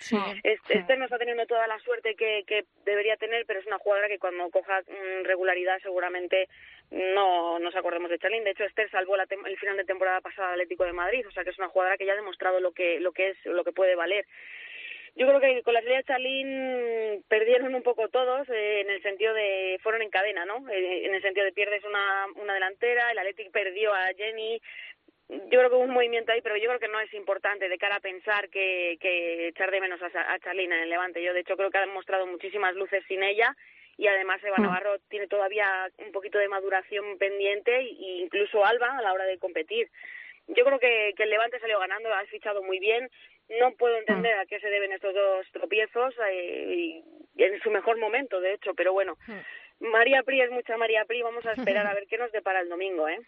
[0.42, 4.08] Esther no está teniendo toda la suerte que, que debería tener, pero es una jugadora
[4.08, 6.48] que cuando coja mm, regularidad seguramente
[6.90, 8.44] no nos acordemos de Charlín.
[8.44, 11.30] De hecho, Esther salvó la el final de temporada pasada al Atlético de Madrid, o
[11.32, 13.64] sea que es una jugadora que ya ha demostrado lo que, lo que es, lo
[13.64, 14.26] que puede valer.
[15.16, 19.00] Yo creo que con la salida de Charlín perdieron un poco todos, eh, en el
[19.02, 20.68] sentido de, fueron en cadena, ¿no?
[20.68, 24.60] Eh, en el sentido de pierdes una, una delantera, el Atlético perdió a Jenny,
[25.28, 27.78] yo creo que hubo un movimiento ahí, pero yo creo que no es importante de
[27.78, 31.22] cara a pensar que, que echar de menos a, a Charlín en el Levante.
[31.22, 33.56] Yo, de hecho, creo que ha demostrado muchísimas luces sin ella
[33.96, 34.62] y además Eva mm.
[34.62, 39.38] Navarro tiene todavía un poquito de maduración pendiente e incluso Alba a la hora de
[39.38, 39.88] competir.
[40.48, 43.08] Yo creo que, que el Levante salió ganando, ha fichado muy bien.
[43.60, 44.40] No puedo entender mm.
[44.40, 47.02] a qué se deben estos dos tropiezos eh,
[47.34, 49.16] y en su mejor momento, de hecho, pero bueno.
[49.26, 49.86] Mm.
[49.90, 52.68] María Pri es mucha María Pri, vamos a esperar a ver qué nos depara el
[52.68, 53.18] domingo, ¿eh?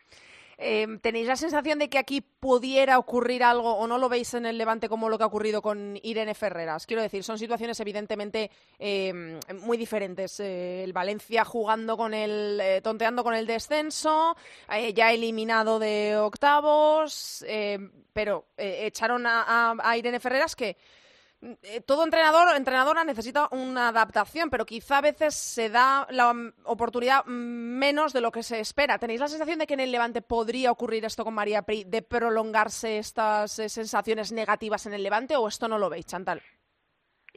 [0.58, 4.46] Em, ¿Tenéis la sensación de que aquí pudiera ocurrir algo o no lo veis en
[4.46, 6.86] el Levante como lo que ha ocurrido con Irene Ferreras?
[6.86, 10.40] Quiero decir, son situaciones evidentemente em, muy diferentes.
[10.40, 14.34] Eh, el Valencia jugando con el, eh, tonteando con el descenso,
[14.72, 20.78] eh, ya eliminado de octavos, em, pero echaron a, a Irene Ferreras que
[21.42, 26.34] eh, todo entrenador o entrenadora necesita una adaptación, pero quizá a veces se da la
[26.64, 28.98] oportunidad menos de lo que se espera.
[28.98, 32.02] ¿Tenéis la sensación de que en el Levante podría ocurrir esto con María Pri, de
[32.02, 36.42] prolongarse estas eh, sensaciones negativas en el Levante, o esto no lo veis, Chantal?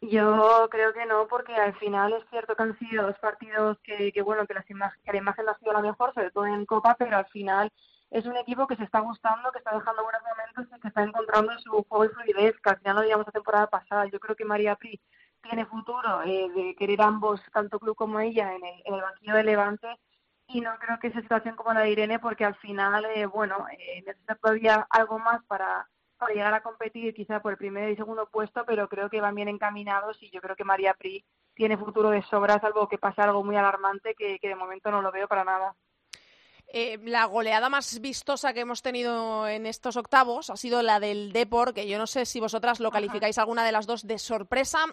[0.01, 4.13] Yo creo que no, porque al final es cierto que han sido dos partidos que,
[4.21, 6.95] bueno, que, las que la imagen no ha sido la mejor, sobre todo en Copa,
[6.97, 7.69] pero al final
[8.11, 11.03] es un equipo que se está gustando, que está dejando buenos momentos y que está
[11.03, 14.05] encontrando su juego y fluidez, que al final lo digamos la temporada pasada.
[14.07, 14.99] Yo creo que María Pri
[15.41, 19.35] tiene futuro eh, de querer ambos, tanto club como ella, en el, en el banquillo
[19.35, 19.87] de Levante.
[20.47, 23.67] Y no creo que sea situación como la de Irene, porque al final, eh, bueno,
[23.71, 25.87] eh, necesita todavía algo más para
[26.19, 29.35] para llegar a competir quizá por el primer y segundo puesto, pero creo que van
[29.35, 33.21] bien encaminados y yo creo que María Pri tiene futuro de sobra, salvo que pase
[33.21, 35.75] algo muy alarmante que, que de momento no lo veo para nada.
[36.71, 41.33] Eh, la goleada más vistosa que hemos tenido en estos octavos ha sido la del
[41.33, 44.85] Depor, que yo no sé si vosotras lo calificáis alguna de las dos de sorpresa,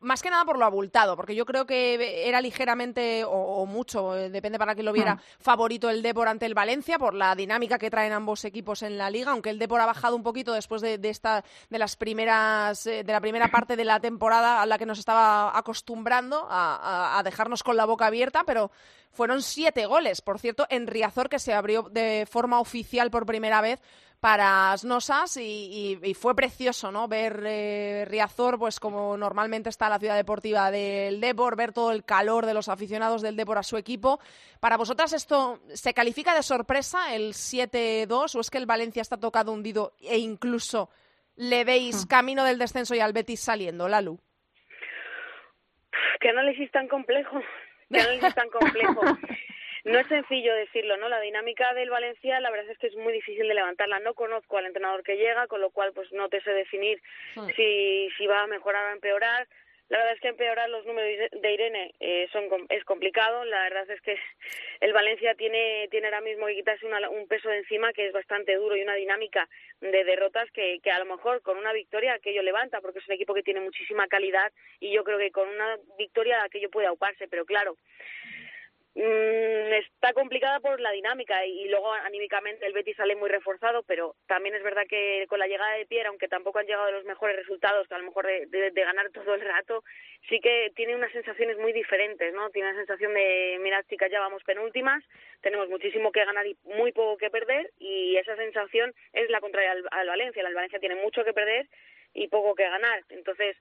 [0.00, 4.30] más que nada por lo abultado, porque yo creo que era ligeramente o, mucho, eh,
[4.30, 5.20] depende para quien lo viera, mm.
[5.38, 9.10] favorito el Depor ante el Valencia por la dinámica que traen ambos equipos en la
[9.10, 13.04] liga, aunque el Depor ha bajado un poquito después de, esta de las primeras eh,
[13.04, 17.62] de la primera parte de la temporada a la que nos estaba acostumbrando a dejarnos
[17.62, 18.70] con la boca abierta, pero
[19.18, 23.60] fueron siete goles, por cierto, en Riazor, que se abrió de forma oficial por primera
[23.60, 23.80] vez
[24.20, 30.16] para Snosas y, fue precioso no ver eh, Riazor pues como normalmente está la ciudad
[30.16, 34.18] deportiva del Depor ver todo el calor de los aficionados del Depor a su equipo
[34.60, 39.18] para vosotras esto se califica de sorpresa el 7-2 o es que el Valencia está
[39.18, 40.90] tocado hundido e incluso
[41.36, 42.08] le veis hmm.
[42.08, 44.18] camino del descenso y al Betis saliendo Lalu
[46.20, 47.40] qué análisis tan complejo
[47.90, 49.00] no es tan complejo.
[49.84, 51.08] No es sencillo decirlo, ¿no?
[51.08, 54.00] La dinámica del Valencia, la verdad es que es muy difícil de levantarla.
[54.00, 57.00] No conozco al entrenador que llega, con lo cual, pues no te sé definir
[57.36, 57.48] hmm.
[57.56, 59.46] si, si va a mejorar o a empeorar.
[59.88, 63.44] La verdad es que empeorar los números de Irene eh, son, es complicado.
[63.46, 64.18] La verdad es que
[64.80, 68.54] el Valencia tiene, tiene ahora mismo que quitarse un peso de encima que es bastante
[68.56, 69.48] duro y una dinámica
[69.80, 73.14] de derrotas que, que a lo mejor con una victoria aquello levanta, porque es un
[73.14, 77.26] equipo que tiene muchísima calidad y yo creo que con una victoria aquello puede auparse.
[77.26, 77.78] Pero claro,
[79.00, 84.56] está complicada por la dinámica y luego anímicamente el Betis sale muy reforzado, pero también
[84.56, 87.86] es verdad que con la llegada de Pierre, aunque tampoco han llegado los mejores resultados,
[87.86, 89.84] que a lo mejor de, ganar todo el rato,
[90.28, 92.50] sí que tiene unas sensaciones muy diferentes, ¿no?
[92.50, 95.04] Tiene la sensación de, mira chicas, ya vamos penúltimas,
[95.42, 99.72] tenemos muchísimo que ganar y muy poco que perder y esa sensación es la contraria
[99.72, 100.42] al, al Valencia.
[100.42, 101.68] El Valencia tiene mucho que perder
[102.14, 103.02] y poco que ganar.
[103.10, 103.56] Entonces,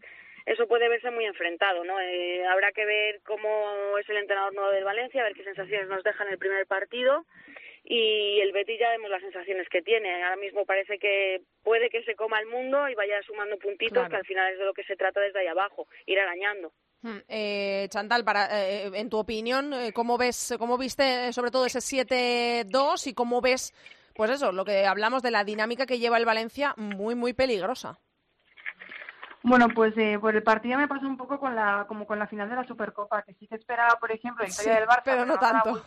[0.48, 2.00] eso puede verse muy enfrentado, ¿no?
[2.00, 5.90] Eh, habrá que ver cómo es el entrenador nuevo del Valencia, a ver qué sensaciones
[5.90, 7.26] nos deja en el primer partido
[7.90, 10.24] y el Betis ya vemos las sensaciones que tiene.
[10.24, 14.16] Ahora mismo parece que puede que se coma el mundo y vaya sumando puntitos, que
[14.16, 16.72] al final es de lo que se trata desde ahí abajo, ir arañando.
[17.02, 21.66] Hmm, eh, Chantal, para, eh, en tu opinión, eh, ¿cómo ves, cómo viste sobre todo
[21.66, 23.74] ese 7-2 y cómo ves,
[24.16, 28.00] pues eso, lo que hablamos de la dinámica que lleva el Valencia, muy, muy peligrosa?
[29.44, 32.28] Bueno, pues eh, por el partido me pasó un poco con la, como con la
[32.28, 35.26] final de la Supercopa, que sí que esperaba, por ejemplo, la historia del Barça, pero
[35.26, 35.82] no tanto.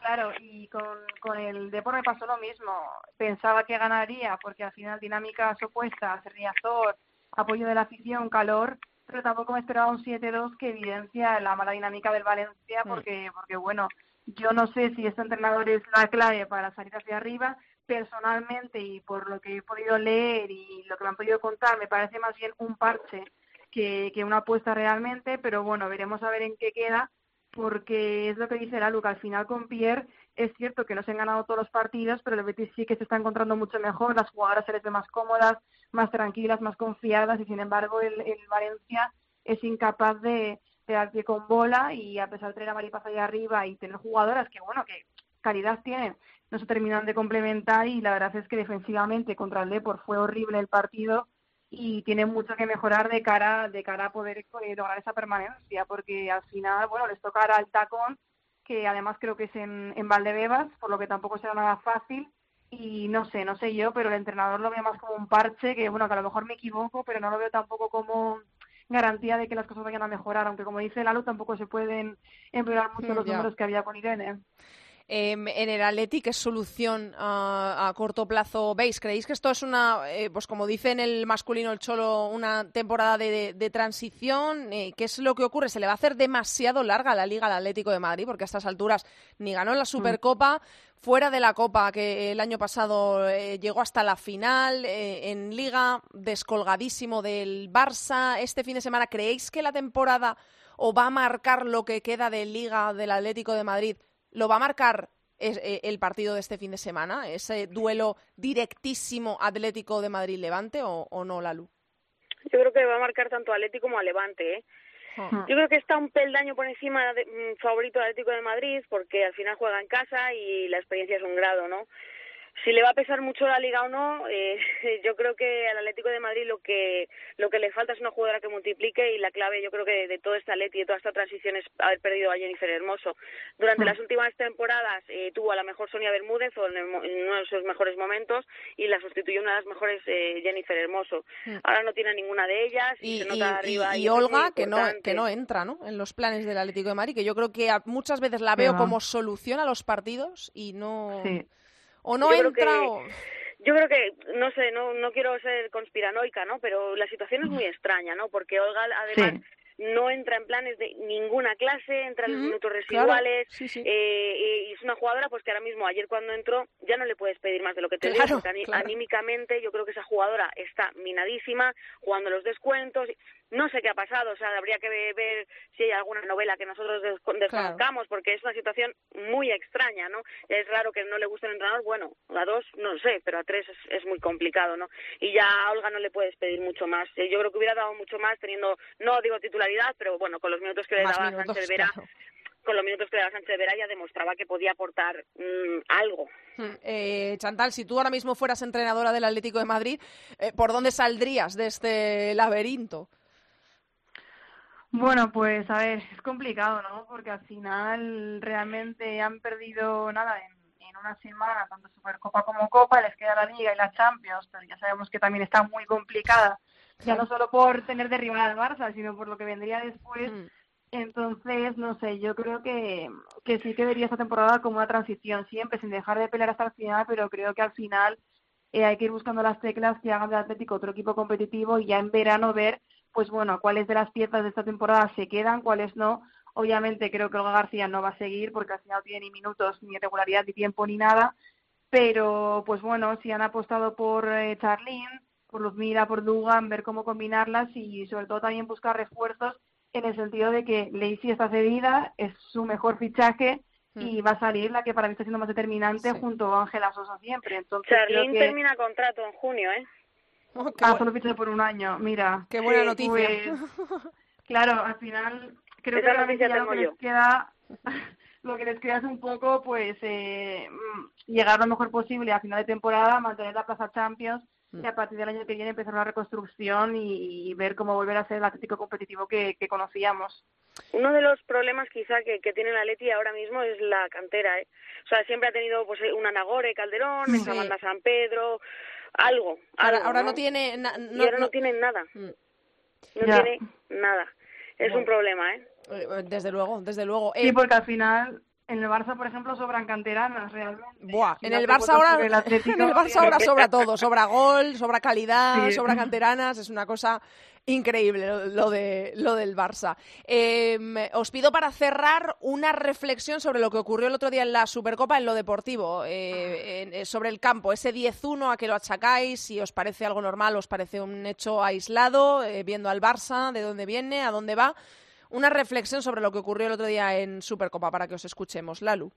[0.00, 2.72] claro, y con, con el Depor me pasó lo mismo.
[3.16, 6.96] Pensaba que ganaría, porque al final dinámicas opuestas, Riazor,
[7.32, 11.72] apoyo de la afición, calor, pero tampoco me esperaba un 7-2 que evidencia la mala
[11.72, 12.88] dinámica del Valencia, mm.
[12.88, 13.88] porque, porque bueno,
[14.26, 19.00] yo no sé si este entrenador es la clave para salir hacia arriba, personalmente y
[19.00, 22.18] por lo que he podido leer y lo que me han podido contar, me parece
[22.18, 23.24] más bien un parche
[23.70, 27.10] que, que una apuesta realmente, pero bueno, veremos a ver en qué queda,
[27.50, 30.06] porque es lo que dice la Luca, al final con Pierre
[30.36, 32.96] es cierto que no se han ganado todos los partidos, pero el Betis sí que
[32.96, 35.58] se está encontrando mucho mejor, las jugadoras se les ve más cómodas,
[35.92, 39.12] más tranquilas, más confiadas, y sin embargo el, el Valencia
[39.44, 43.06] es incapaz de, de dar pie con bola y a pesar de tener a Maripaz
[43.06, 45.06] allá arriba y tener jugadoras que, bueno, que
[45.40, 46.16] calidad tienen,
[46.54, 50.18] no se terminan de complementar y la verdad es que defensivamente contra el Depor fue
[50.18, 51.26] horrible el partido
[51.68, 55.84] y tiene mucho que mejorar de cara de cara a poder eh, lograr esa permanencia
[55.84, 58.20] porque al final bueno les tocará el tacón
[58.62, 62.28] que además creo que es en, en Valdebebas por lo que tampoco será nada fácil.
[62.70, 65.74] Y no sé no sé yo pero el entrenador lo ve más como un parche
[65.74, 68.38] que bueno que a lo mejor me equivoco pero no lo veo tampoco como
[68.88, 72.16] garantía de que las cosas vayan a mejorar aunque como dice Lalo tampoco se pueden
[72.52, 74.38] empeorar mucho los números que había con Irene
[75.06, 79.00] Em, en el Atleti, ¿qué solución a corto plazo veis?
[79.00, 82.70] ¿Creéis que esto es una, eh, pues como dice en el masculino el Cholo, una
[82.70, 84.72] temporada de, transición?
[84.72, 85.68] Eh, ¿Qué es lo que ocurre?
[85.68, 88.24] ¿Se le va a hacer demasiado larga la Liga al Atlético de Madrid?
[88.24, 89.04] Porque a estas alturas
[89.36, 90.62] ni ganó la Supercopa,
[90.96, 96.02] fuera de la Copa, que el año pasado eh, llegó hasta la final, en Liga
[96.14, 98.38] descolgadísimo del Barça.
[98.38, 100.38] Este fin de semana, ¿creéis que la temporada
[100.78, 103.96] o va a marcar lo que queda de Liga del Atlético de Madrid?
[104.34, 105.08] ¿Lo va a marcar
[105.38, 107.28] eh, el partido de este fin de semana?
[107.28, 111.68] ¿Ese duelo directísimo Atlético de Madrid-Levante o, no, Lalu?
[112.52, 114.58] Yo creo que va a marcar tanto Atlético como a Levante.
[114.58, 114.64] ¿eh?
[115.16, 115.46] Ah.
[115.48, 119.24] Yo creo que está un peldaño por encima de, mm, favorito Atlético de Madrid porque
[119.24, 121.86] al final juega en casa y la experiencia es un grado, ¿no?
[122.62, 124.56] Si le va a pesar mucho la liga o no, eh,
[125.04, 128.10] yo creo que al Atlético de Madrid lo que lo que le falta es una
[128.12, 130.86] jugadora que multiplique y la clave yo creo que de todo este Atleti y de
[130.86, 133.16] toda esta transición es haber perdido a Jennifer Hermoso.
[133.58, 133.86] Durante Mm.
[133.86, 137.24] las últimas temporadas eh, tuvo a la mejor Sonia Bermúdez o en, el mo- en
[137.26, 138.46] uno de sus mejores momentos
[138.76, 141.24] y la sustituyó una de las mejores eh, Jennifer Hermoso.
[141.46, 141.56] Mm.
[141.64, 143.96] Ahora no tiene a ninguna de ellas y, Y, se nota y- arriba.
[143.96, 145.80] y Olga, que no, que no entra ¿no?
[145.84, 148.76] en los planes del Atlético de Madrid, que yo creo que muchas veces la veo
[148.76, 151.20] como solución a los partidos y no...
[151.24, 151.44] Sí.
[152.04, 153.02] O no entra que- o...
[153.60, 156.58] Yo creo que, no sé, no, no quiero ser conspiranoica, ¿no?
[156.58, 158.28] Pero la situación es muy extraña, ¿no?
[158.28, 159.40] Porque Olga, además,
[159.78, 163.82] no entra en planes de ninguna clase, entra en los minutos claro, residuales, sí, sí.
[163.84, 167.16] eh, y es una jugadora pues que ahora mismo, ayer cuando entró, ya no le
[167.16, 168.40] puedes pedir más de lo que te claro.
[168.72, 173.08] anímicamente yo creo que esa jugadora está minadísima, jugando los descuentos,
[173.50, 176.56] no sé qué ha pasado, o sea, habría que ve- ver si hay alguna novela
[176.56, 178.92] que nosotros desco- desconozcamos, porque es una situación
[179.30, 180.22] muy extraña, ¿no?
[180.48, 183.38] Es raro que no le guste el entrenador, bueno, a dos no lo sé, pero
[183.38, 184.88] a tres es, es muy complicado, ¿no?
[185.20, 187.08] Y ya a Olga no le puedes pedir mucho más.
[187.16, 190.50] Eh, Yo creo que hubiera dado mucho más teniendo, no digo titularidad, pero bueno, con
[190.50, 192.08] los minutos que le daba minutos, Sánchez Vera, claro.
[192.64, 196.28] con los minutos que le daba Sánchez Vera ya demostraba que podía aportar mm, algo.
[196.56, 200.00] Mm, Eh, Chantal, si tú ahora mismo fueras entrenadora del Atlético de Madrid,
[200.38, 203.08] eh, ¿por dónde saldrías de este laberinto?
[204.96, 207.04] Bueno, pues a ver, es complicado, ¿no?
[207.06, 210.52] Porque al final realmente han perdido nada en,
[210.88, 214.62] en una semana, tanto Supercopa como Copa, les queda la Liga y la Champions, pero
[214.62, 216.60] ya sabemos que también está muy complicada,
[217.04, 220.30] ya no solo por tener de rival al Barça, sino por lo que vendría después.
[220.30, 220.46] Mm.
[220.92, 223.10] Entonces, no sé, yo creo que,
[223.44, 226.66] que sí que vería esta temporada como una transición siempre, sin dejar de pelear hasta
[226.66, 228.16] el final, pero creo que al final
[228.70, 231.86] eh, hay que ir buscando las teclas que hagan del Atlético otro equipo competitivo y
[231.86, 232.80] ya en verano ver,
[233.14, 236.22] pues bueno, cuáles de las piezas de esta temporada se quedan, cuáles no.
[236.52, 239.30] Obviamente creo que Olga García no va a seguir porque al final no tiene ni
[239.30, 241.34] minutos, ni regularidad, ni tiempo, ni nada.
[241.90, 247.04] Pero, pues bueno, si han apostado por eh, Charlene, por Luzmila, por Dugan, ver cómo
[247.04, 249.56] combinarlas y sobre todo también buscar refuerzos
[249.92, 253.62] en el sentido de que Lacey está cedida, es su mejor fichaje
[253.96, 256.20] y va a salir la que para mí está siendo más determinante Sí.
[256.20, 257.56] junto a Ángela Sosa siempre.
[257.58, 258.38] Entonces creo Charlene que...
[258.40, 259.86] termina contrato en junio, ¿eh?
[260.54, 262.46] Oh, Ah, solo fiché por un año, mira.
[262.50, 263.28] qué buena sí, noticia.
[263.44, 264.02] Pues,
[264.46, 267.52] claro, al final creo Esa que noticia ya lo que tengo les queda
[268.42, 272.40] lo que les queda es un poco pues eh, mm, llegar lo mejor posible a
[272.40, 274.42] final de temporada, mantener la plaza Champions
[274.72, 274.84] Mm.
[274.84, 278.16] y a partir del año que viene empezar una reconstrucción y, y ver cómo volver
[278.16, 280.44] a ser el Atlético competitivo que, que conocíamos.
[280.92, 284.58] Uno de los problemas quizá que, que tiene la Leti ahora mismo es la cantera,
[284.58, 284.66] ¿eh?
[285.04, 287.36] O sea, siempre ha tenido pues una Nagore, Calderón, Sí.
[287.36, 288.60] esa banda San Pedro,
[289.14, 289.58] algo.
[289.76, 290.26] Ahora, algo, ahora ¿no?
[290.28, 290.76] no tiene...
[290.76, 292.24] na- y no- ahora no, no- tienen nada, Mm.
[293.20, 293.42] no Ya.
[293.42, 293.58] tiene
[293.90, 294.26] nada.
[294.78, 294.98] Es Bueno.
[294.98, 295.68] un problema, ¿eh?
[295.90, 297.32] Eh, Desde luego, desde luego.
[297.36, 300.84] Sí, Eh, porque al final en el Barça, por ejemplo, sobran canteranas realmente.
[301.00, 305.00] Buah, en el Barça ahora, el en el Barça ahora sobra todo, sobra gol, sobra
[305.00, 305.72] calidad, Sí.
[305.74, 307.20] sobra canteranas, es una cosa
[307.66, 309.96] increíble lo, lo de lo del Barça.
[310.26, 314.52] Eh, os pido para cerrar una reflexión sobre lo que ocurrió el otro día en
[314.52, 318.68] la Supercopa en lo deportivo, eh, en- eh, sobre el campo, ese 10-1 a que
[318.68, 323.00] lo achacáis, si os parece algo normal, os parece un hecho aislado, eh, viendo al
[323.00, 324.74] Barça, de dónde viene, a dónde va.
[325.30, 328.82] Una reflexión sobre lo que ocurrió el otro día en Supercopa para que os escuchemos.
[328.82, 329.10] Lalu.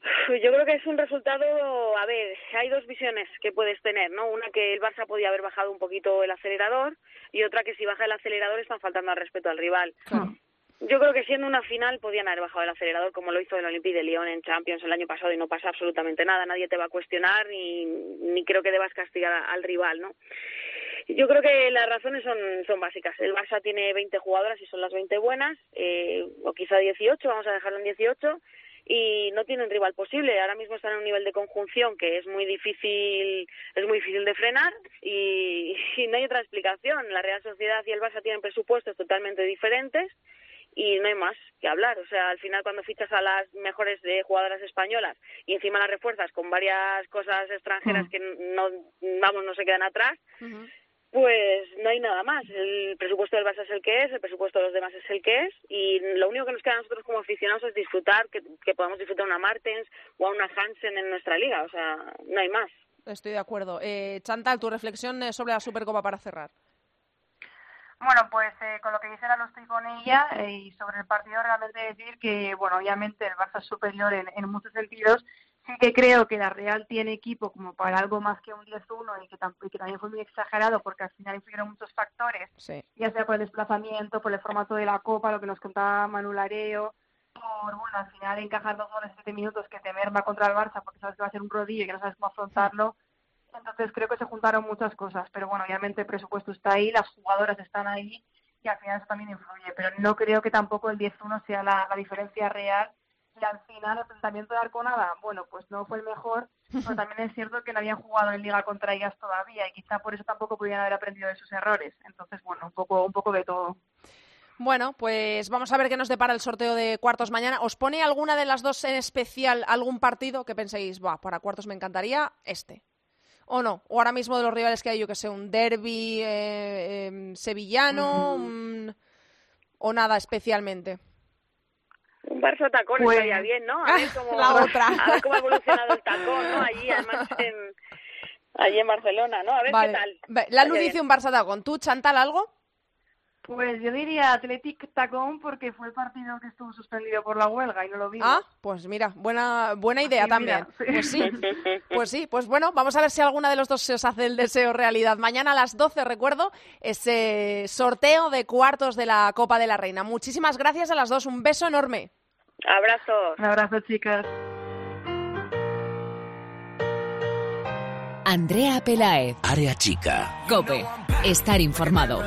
[0.42, 4.28] Yo creo que es un resultado, a ver, hay dos visiones que puedes tener, ¿no?
[4.28, 6.96] Una que el Barça podía haber bajado un poquito el acelerador
[7.32, 9.94] y otra que si baja el acelerador están faltando al respeto al rival.
[10.04, 10.34] Claro.
[10.80, 13.64] Yo creo que siendo una final podían haber bajado el acelerador como lo hizo el
[13.64, 16.76] Olympique de Lyon en Champions el año pasado y no pasa absolutamente nada, nadie te
[16.76, 20.12] va a cuestionar ni, ni creo que debas castigar al rival, ¿no?
[21.08, 23.18] Yo creo que las razones son, son básicas.
[23.18, 27.46] El Barça tiene 20 jugadoras y son las 20 buenas, eh, o quizá 18, vamos
[27.46, 28.40] a dejarlo en 18,
[28.84, 30.40] y no tienen rival posible.
[30.40, 34.24] Ahora mismo están en un nivel de conjunción que es muy difícil, es muy difícil
[34.24, 37.12] de frenar y, y no hay otra explicación.
[37.12, 40.10] La Real Sociedad y el Barça tienen presupuestos totalmente diferentes
[40.74, 41.98] y no hay más que hablar.
[41.98, 45.90] O sea, al final cuando fichas a las mejores eh, jugadoras españolas y encima las
[45.90, 48.10] refuerzas con varias cosas extranjeras Mm.
[48.10, 48.70] que no,
[49.20, 50.18] vamos, no se quedan atrás,
[51.10, 52.44] pues no hay nada más.
[52.48, 55.22] El presupuesto del Barça es el que es, el presupuesto de los demás es el
[55.22, 58.42] que es, y lo único que nos queda a nosotros como aficionados es disfrutar, que,
[58.64, 59.88] que podamos disfrutar a una Martens
[60.18, 61.62] o a una Hansen en nuestra liga.
[61.62, 61.96] O sea,
[62.26, 62.70] no hay más.
[63.06, 63.80] Estoy de acuerdo.
[63.82, 66.50] Eh, Chantal, tu reflexión eh, sobre la Supercopa para cerrar.
[68.00, 71.06] Bueno, pues eh, con lo que dice la estoy con ella eh, y sobre el
[71.06, 75.24] partido realmente decir que, bueno, obviamente el Barça es superior en, en muchos sentidos.
[75.68, 79.22] Sí que creo que la Real tiene equipo como para algo más que un 10-1
[79.22, 82.48] y que, tam- y que también fue muy exagerado porque al final influyeron muchos factores,
[82.56, 82.82] Sí.
[82.96, 86.08] ya sea por el desplazamiento, por el formato de la Copa, lo que nos contaba
[86.08, 86.94] Manu Lareo,
[87.34, 90.54] por, bueno, al final encajar dos goles en siete minutos que te merma contra el
[90.56, 92.96] Barça porque sabes que va a ser un rodillo y que no sabes cómo afrontarlo.
[93.54, 97.08] Entonces creo que se juntaron muchas cosas, pero bueno, obviamente el presupuesto está ahí, las
[97.10, 98.24] jugadoras están ahí
[98.62, 101.86] y al final eso también influye, pero no creo que tampoco el 10-1 sea la,
[101.90, 102.90] la diferencia real
[103.40, 107.20] y al final el planteamiento de Arconada, bueno, pues no fue el mejor, pero también
[107.28, 110.24] es cierto que no habían jugado en liga contra ellas todavía y quizá por eso
[110.24, 111.94] tampoco podían haber aprendido de sus errores.
[112.06, 113.76] Entonces, bueno, un poco, un poco de todo.
[114.60, 117.60] Bueno, pues vamos a ver qué nos depara el sorteo de cuartos mañana.
[117.60, 121.68] ¿Os pone alguna de las dos en especial algún partido que penséis, va, para cuartos
[121.68, 122.82] me encantaría este?
[123.46, 123.82] ¿O no?
[123.88, 127.36] ¿O ahora mismo de los rivales que hay, yo que sé, un derby eh, em,
[127.36, 128.96] sevillano un-
[129.78, 130.98] o nada especialmente?
[132.38, 133.84] Un Barça tacón estaría bien, ¿no?
[133.84, 134.86] A ver cómo, La otra.
[134.88, 136.60] A ver cómo ha evolucionado el tacón, ¿no?
[136.62, 137.54] Allí, además, en,
[138.54, 139.52] allí en Barcelona, ¿no?
[139.52, 139.92] A ver Vale.
[139.92, 139.98] qué
[140.34, 140.46] tal.
[140.50, 141.62] La Luz dice un Barça Tacón.
[141.64, 142.48] ¿Tú, Chantal, algo?
[143.42, 147.86] Pues yo diría Athletic Tacón porque fue el partido que estuvo suspendido por la huelga
[147.86, 148.28] y no lo vimos.
[148.30, 150.66] Ah, pues mira, buena, buena idea Sí, también.
[150.78, 151.02] mira, sí.
[151.02, 151.30] Pues sí,
[151.88, 154.26] pues sí, pues bueno, vamos a ver si alguna de los dos se os hace
[154.26, 155.16] el deseo realidad.
[155.16, 160.02] Mañana a las 12, recuerdo, ese sorteo de cuartos de la Copa de la Reina.
[160.02, 162.10] Muchísimas gracias a las dos, un beso enorme.
[162.66, 163.38] Abrazos.
[163.38, 164.26] Un abrazo, chicas.
[168.24, 170.44] Andrea Pelaez, Área chica.
[170.48, 170.84] Cope,
[171.24, 172.20] estar informado.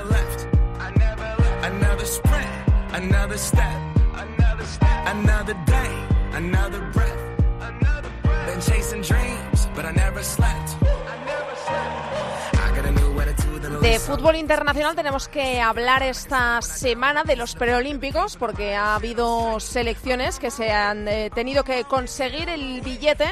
[1.64, 2.48] Another sprint,
[2.94, 3.80] another step,
[4.16, 5.92] another step, another day,
[6.34, 7.22] another breath,
[7.62, 8.46] another breath.
[8.48, 10.61] Been chasing dreams, but I never slept.
[13.92, 20.39] De fútbol internacional tenemos que hablar esta semana de los preolímpicos porque ha habido selecciones
[20.39, 23.26] que se han eh, tenido que conseguir el billete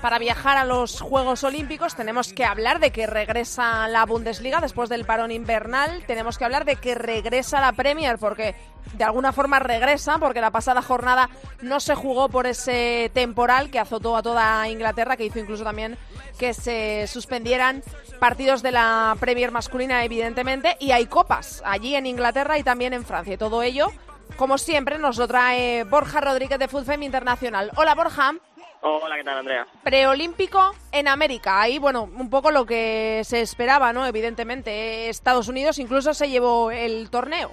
[0.00, 1.94] para viajar a los Juegos Olímpicos.
[1.94, 6.04] Tenemos que hablar de que regresa la Bundesliga después del parón invernal.
[6.06, 8.54] Tenemos que hablar de que regresa la Premier porque
[8.94, 11.28] de alguna forma regresa porque la pasada jornada
[11.60, 15.98] no se jugó por ese temporal que azotó a toda Inglaterra, que hizo incluso también
[16.38, 17.82] que se suspendieran
[18.18, 23.04] partidos de la Premier masculina, evidentemente, y hay copas allí en Inglaterra y también en
[23.04, 23.34] Francia.
[23.34, 23.88] Y todo ello,
[24.36, 27.70] como siempre, nos lo trae Borja Rodríguez de Fútbol Internacional.
[27.76, 28.34] Hola, Borja.
[28.82, 29.66] Hola, ¿qué tal, Andrea?
[29.84, 31.60] Preolímpico en América.
[31.60, 34.06] Ahí, bueno, un poco lo que se esperaba, ¿no?
[34.06, 37.50] Evidentemente, Estados Unidos incluso se llevó el torneo.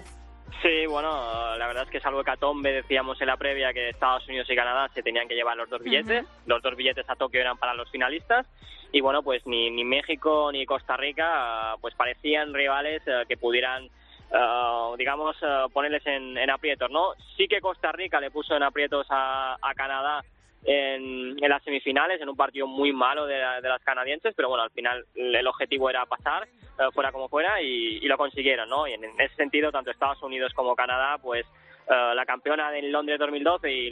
[0.61, 4.49] Sí, bueno, la verdad es que salvo Catombe, decíamos en la previa que Estados Unidos
[4.49, 6.25] y Canadá se tenían que llevar los dos billetes.
[6.45, 8.47] Los dos billetes a Tokio eran para los finalistas.
[8.93, 13.89] Y bueno, pues ni, ni México ni Costa Rica pues parecían rivales eh, que pudieran,
[14.33, 17.11] ah, digamos, eh, ponerles en, en aprietos, ¿no?
[17.35, 20.23] Sí que Costa Rica le puso en aprietos a, a Canadá
[20.63, 24.63] en, en las semifinales, en un partido muy malo de, de las canadienses, pero bueno,
[24.63, 28.87] al final el objetivo era pasar, eh, fuera como fuera, y, lo consiguieron, ¿no?
[28.87, 31.45] Y en, en ese sentido, tanto Estados Unidos como Canadá, pues
[31.89, 33.91] eh, la campeona del Londres 2012 y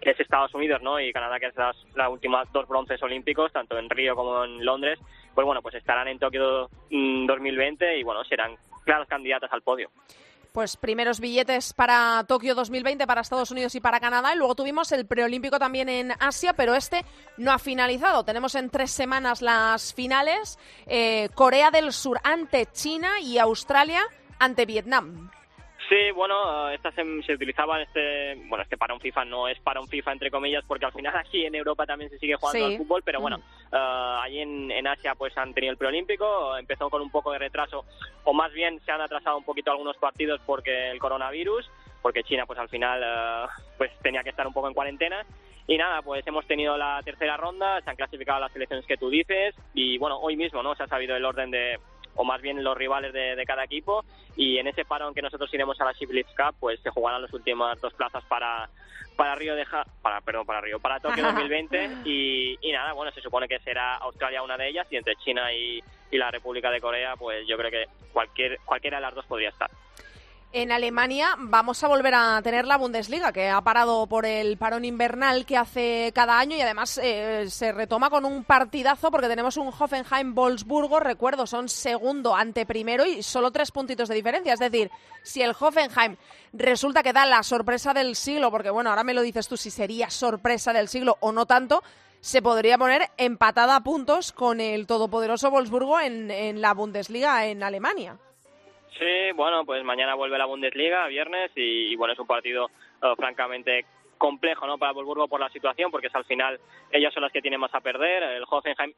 [0.00, 0.98] que es Estados Unidos, ¿no?
[1.00, 4.64] Y Canadá, que es las, las últimas dos bronces olímpicos, tanto en Río como en
[4.64, 4.98] Londres,
[5.34, 9.90] pues bueno, pues estarán en Tokio mm, 2020 y bueno, serán claras candidatas al podio.
[10.52, 14.34] Pues primeros billetes para Tokio 2020 para Estados Unidos y para Canadá.
[14.34, 17.04] Y luego tuvimos el preolímpico también en Asia, pero este
[17.36, 18.24] no ha finalizado.
[18.24, 20.58] Tenemos en tres semanas las finales.
[20.86, 24.02] Eh, Corea del Sur ante China y Australia
[24.38, 25.30] ante Vietnam.
[25.90, 29.58] Sí, bueno, eh, esta se, se utilizaba este, bueno, este para un FIFA no es
[29.58, 32.58] para un FIFA entre comillas porque al final aquí en Europa también se sigue jugando
[32.64, 32.72] Sí.
[32.72, 33.74] al fútbol, pero bueno, Mm.
[33.74, 37.38] eh, allí en, en Asia pues han tenido el preolímpico, empezó con un poco de
[37.40, 37.84] retraso
[38.24, 41.68] o más bien se han atrasado un poquito algunos partidos porque el coronavirus,
[42.02, 45.26] porque China pues al final eh, pues tenía que estar un poco en cuarentena
[45.66, 49.10] y nada, pues hemos tenido la tercera ronda, se han clasificado las selecciones que tú
[49.10, 51.80] dices y bueno, hoy mismo no se ha sabido el orden de
[52.20, 54.04] o más bien los rivales de, de cada equipo.
[54.36, 57.32] Y en ese parón que nosotros iremos a la Shipley Cup pues se jugarán las
[57.32, 58.68] últimas dos plazas para
[59.16, 63.10] para Río de Ja- para perdón para Río para Tokio 2020 y, y nada bueno
[63.12, 66.70] se supone que será Australia una de ellas y entre China y, y la República
[66.70, 69.70] de Corea pues yo creo que cualquier cualquiera de las dos podría estar
[70.52, 74.84] En Alemania vamos a volver a tener la Bundesliga, que ha parado por el parón
[74.84, 79.56] invernal que hace cada año y además eh, se retoma con un partidazo porque tenemos
[79.56, 84.54] un Hoffenheim-Wolfsburgo, recuerdo, son segundo ante primero y solo tres puntitos de diferencia.
[84.54, 84.90] Es decir,
[85.22, 86.16] si el Hoffenheim
[86.52, 89.70] resulta que da la sorpresa del siglo, porque bueno, ahora me lo dices tú si
[89.70, 91.84] sería sorpresa del siglo o no tanto,
[92.20, 97.62] se podría poner empatada a puntos con el todopoderoso Wolfsburgo en, en la Bundesliga en
[97.62, 98.18] Alemania.
[98.98, 102.70] Sí, bueno, pues mañana vuelve la Bundesliga, viernes, y, y bueno, es un partido
[103.02, 103.84] eh, francamente
[104.18, 104.76] complejo, ¿no?
[104.76, 106.60] Para Wolfsburgo por la situación, porque es al final
[106.90, 108.22] ellas son las que tienen más a perder.
[108.22, 108.92] El Hoffenheim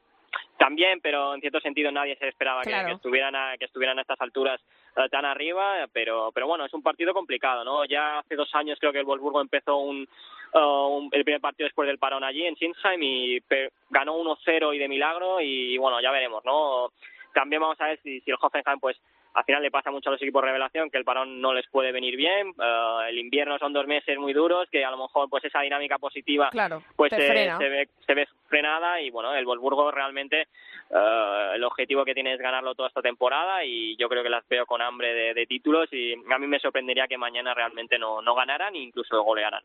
[0.57, 2.89] también, pero en cierto sentido nadie se esperaba que- Claro.
[2.89, 4.61] que, estuvieran a, que estuvieran a estas alturas
[4.97, 7.85] eh, tan arriba, pero pero bueno, es un partido complicado, ¿no?
[7.85, 10.03] Ya hace dos años creo que el Wolfsburgo empezó un,
[10.55, 14.73] eh, un- el primer partido después del parón allí en Sinsheim y pe- ganó 1-0
[14.75, 16.91] y de milagro y bueno, ya veremos, ¿no?
[17.35, 19.01] También vamos a ver si, si el Hoffenheim pues
[19.35, 21.93] al final le pasa mucho a los equipos revelación que el parón no les puede
[21.93, 25.45] venir bien, eh, el invierno son dos meses muy duros que a lo mejor pues
[25.45, 29.91] esa dinámica positiva Claro, pues se, se ve se ve frenada y bueno el Wolfsburgo
[29.91, 30.49] realmente
[30.91, 34.47] eh, el objetivo que tiene es ganarlo toda esta temporada y yo creo que las
[34.49, 38.21] veo con hambre de, de títulos y a mí me sorprendería que mañana realmente no,
[38.21, 39.63] no ganaran e incluso golearan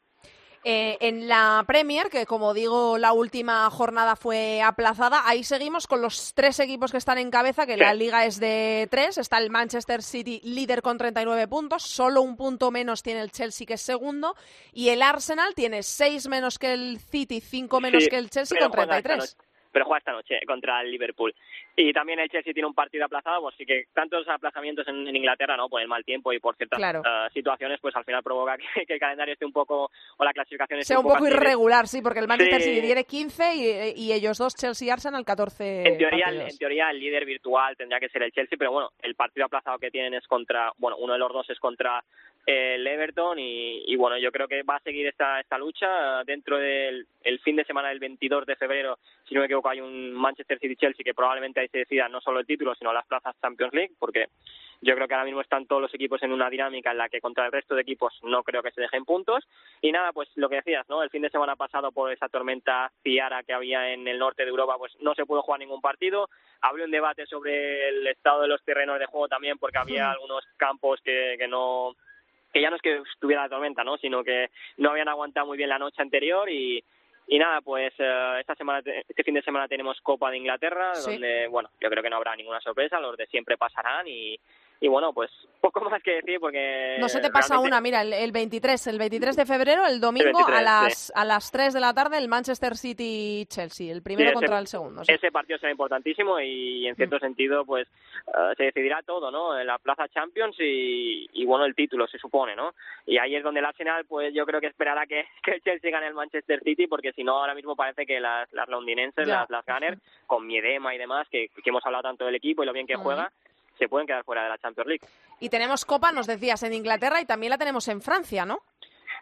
[0.64, 6.02] Eh, en la Premier, que como digo, la última jornada fue aplazada, ahí seguimos con
[6.02, 7.80] los tres equipos que están en cabeza, que Sí.
[7.80, 9.18] la liga es de tres.
[9.18, 13.66] Está el Manchester City líder con 39 puntos, solo un punto menos tiene el Chelsea,
[13.66, 14.36] que es segundo,
[14.74, 18.58] y el Arsenal tiene seis menos que el City, cinco menos Sí, que el Chelsea
[18.60, 19.38] con juega esta 33.
[19.72, 21.34] Pero juega esta noche contra el Liverpool.
[21.76, 25.16] Y también el Chelsea tiene un partido aplazado, pues sí que tantos aplazamientos en, en
[25.16, 25.70] Inglaterra, ¿no?
[25.70, 27.02] Por el mal tiempo y por ciertas Claro.
[27.06, 30.34] eh, situaciones, pues al final provoca que, que el calendario esté un poco, o la
[30.34, 32.70] clasificación esté Sea un poco irregular, sí, porque el Manchester Sí.
[32.76, 36.58] City tiene 15 y, y ellos dos, Chelsea y Arsenal, 14 En teoría, el- en
[36.58, 39.92] teoría el líder virtual tendría que ser el Chelsea, pero bueno, el partido aplazado que
[39.92, 42.04] tienen es contra, bueno, uno de los dos es contra
[42.48, 46.58] el Everton y, y bueno, yo creo que va a seguir esta, esta lucha dentro
[46.58, 50.14] del el fin de semana del 22 de febrero, si no me equivoco, hay un
[50.14, 53.74] Manchester City-Chelsea que probablemente ahí se decida no solo el título, sino las plazas Champions
[53.74, 54.28] League, porque
[54.80, 57.20] yo creo que ahora mismo están todos los equipos en una dinámica en la que
[57.20, 59.46] contra el resto de equipos no creo que se dejen puntos.
[59.82, 61.04] Y nada, pues lo que decías, ¿no?
[61.04, 64.50] El fin de semana pasado por esa tormenta Ciara que había en el norte de
[64.50, 66.30] Europa, pues no se pudo jugar ningún partido.
[66.62, 70.46] Había un debate sobre el estado de los terrenos de juego también, porque había algunos
[70.58, 71.96] campos que, que no
[72.54, 73.98] que ya no es que estuviera la tormenta, ¿no?
[73.98, 76.84] Sino que no habían aguantado muy bien la noche anterior y
[77.30, 81.12] y nada, pues eh, esta semana, este fin de semana tenemos Copa de Inglaterra, Sí.
[81.12, 84.40] donde, bueno, yo creo que no habrá ninguna sorpresa, los de siempre pasarán y,
[84.80, 86.98] y bueno, pues poco más que decir porque...
[87.00, 90.00] No se te pasa realmente- una, mira, el, el 23, el 23 de febrero, el
[90.00, 94.02] domingo a 23, las a las 3 de la tarde el Manchester City Chelsea, el
[94.02, 95.04] primero Sí, ese- contra el segundo.
[95.04, 95.12] sí.
[95.12, 97.88] Ese partido será importantísimo y en cierto sentido pues
[98.28, 99.60] eh, se decidirá todo, ¿no?
[99.60, 102.74] En la Plaza Champions y, y bueno, el título se supone, ¿no?
[103.06, 105.92] Y ahí es donde el Arsenal pues yo creo que esperará que, que el Chelsea
[105.92, 109.40] gane el Manchester City porque si no ahora mismo parece que las, las londinenses, Ya.
[109.42, 112.66] las, las Gunners, con Miedema y demás, que, que hemos hablado tanto del equipo y
[112.66, 113.32] lo bien que juega,
[113.78, 115.08] se pueden quedar fuera de la Champions League.
[115.40, 118.60] Y tenemos Copa, nos decías, en Inglaterra y también la tenemos en Francia, ¿no?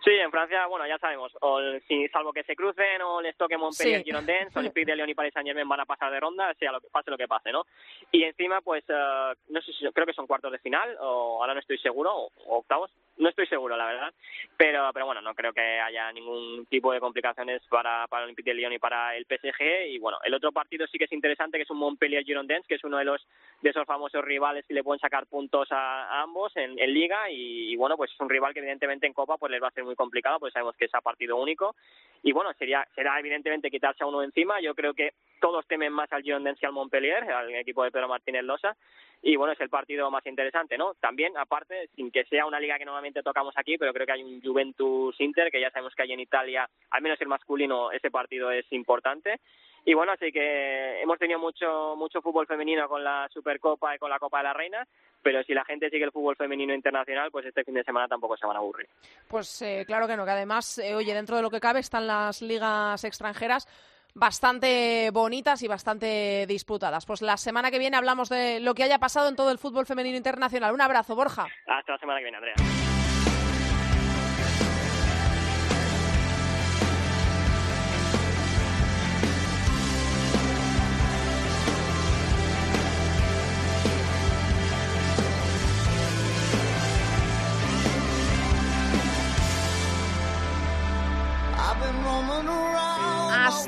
[0.05, 3.35] Sí, en Francia, bueno, ya sabemos, o el- si, salvo que se crucen o les
[3.35, 4.05] toque Montpellier, Sí.
[4.05, 6.87] Girondins, Olympique de Lyon y Paris Saint-Germain van a pasar de ronda, sea lo que
[6.91, 7.65] pase lo que pase, ¿no?
[8.11, 11.55] Y encima, pues, eh, no sé si, creo que son cuartos de final, o ahora
[11.55, 14.13] no estoy seguro, o, o octavos, no estoy seguro, la verdad,
[14.57, 18.51] pero pero bueno, no creo que haya ningún tipo de complicaciones para, para el Olympique
[18.51, 21.57] de Lyon y para el PSG, y bueno, el otro partido sí que es interesante,
[21.57, 23.25] que es un Montpellier-Girondins, que es uno de los
[23.61, 27.31] de esos famosos rivales que le pueden sacar puntos a, a ambos en, en Liga,
[27.31, 29.71] y, y bueno, pues es un rival que evidentemente en Copa pues les va a
[29.71, 31.75] ser muy complicado, pues sabemos que es a partido único,
[32.23, 36.11] y bueno, sería será evidentemente quitarse a uno encima, yo creo que todos temen más
[36.11, 38.75] al Girondins y al Montpellier, al equipo de Pedro Martínez Losa,
[39.21, 40.93] y bueno, es el partido más interesante, ¿no?
[40.95, 44.23] También, aparte, sin que sea una liga que normalmente tocamos aquí, pero creo que hay
[44.23, 48.51] un Juventus-Inter, que ya sabemos que hay en Italia, al menos el masculino, ese partido
[48.51, 49.39] es importante.
[49.85, 54.09] Y bueno, así que hemos tenido mucho mucho fútbol femenino con la Supercopa y con
[54.09, 54.87] la Copa de la Reina,
[55.21, 58.35] pero si la gente sigue el fútbol femenino internacional, pues este fin de semana tampoco
[58.35, 58.89] se van a aburrir.
[59.27, 62.07] Pues eh, claro que no, que además, eh, oye, dentro de lo que cabe están
[62.07, 63.67] las ligas extranjeras
[64.15, 67.05] bastante bonitas y bastante disputadas.
[67.05, 69.85] Pues la semana que viene hablamos de lo que haya pasado en todo el fútbol
[69.85, 70.73] femenino internacional.
[70.73, 71.45] Un abrazo, Borja.
[71.67, 72.94] Hasta la semana que viene, Andrea.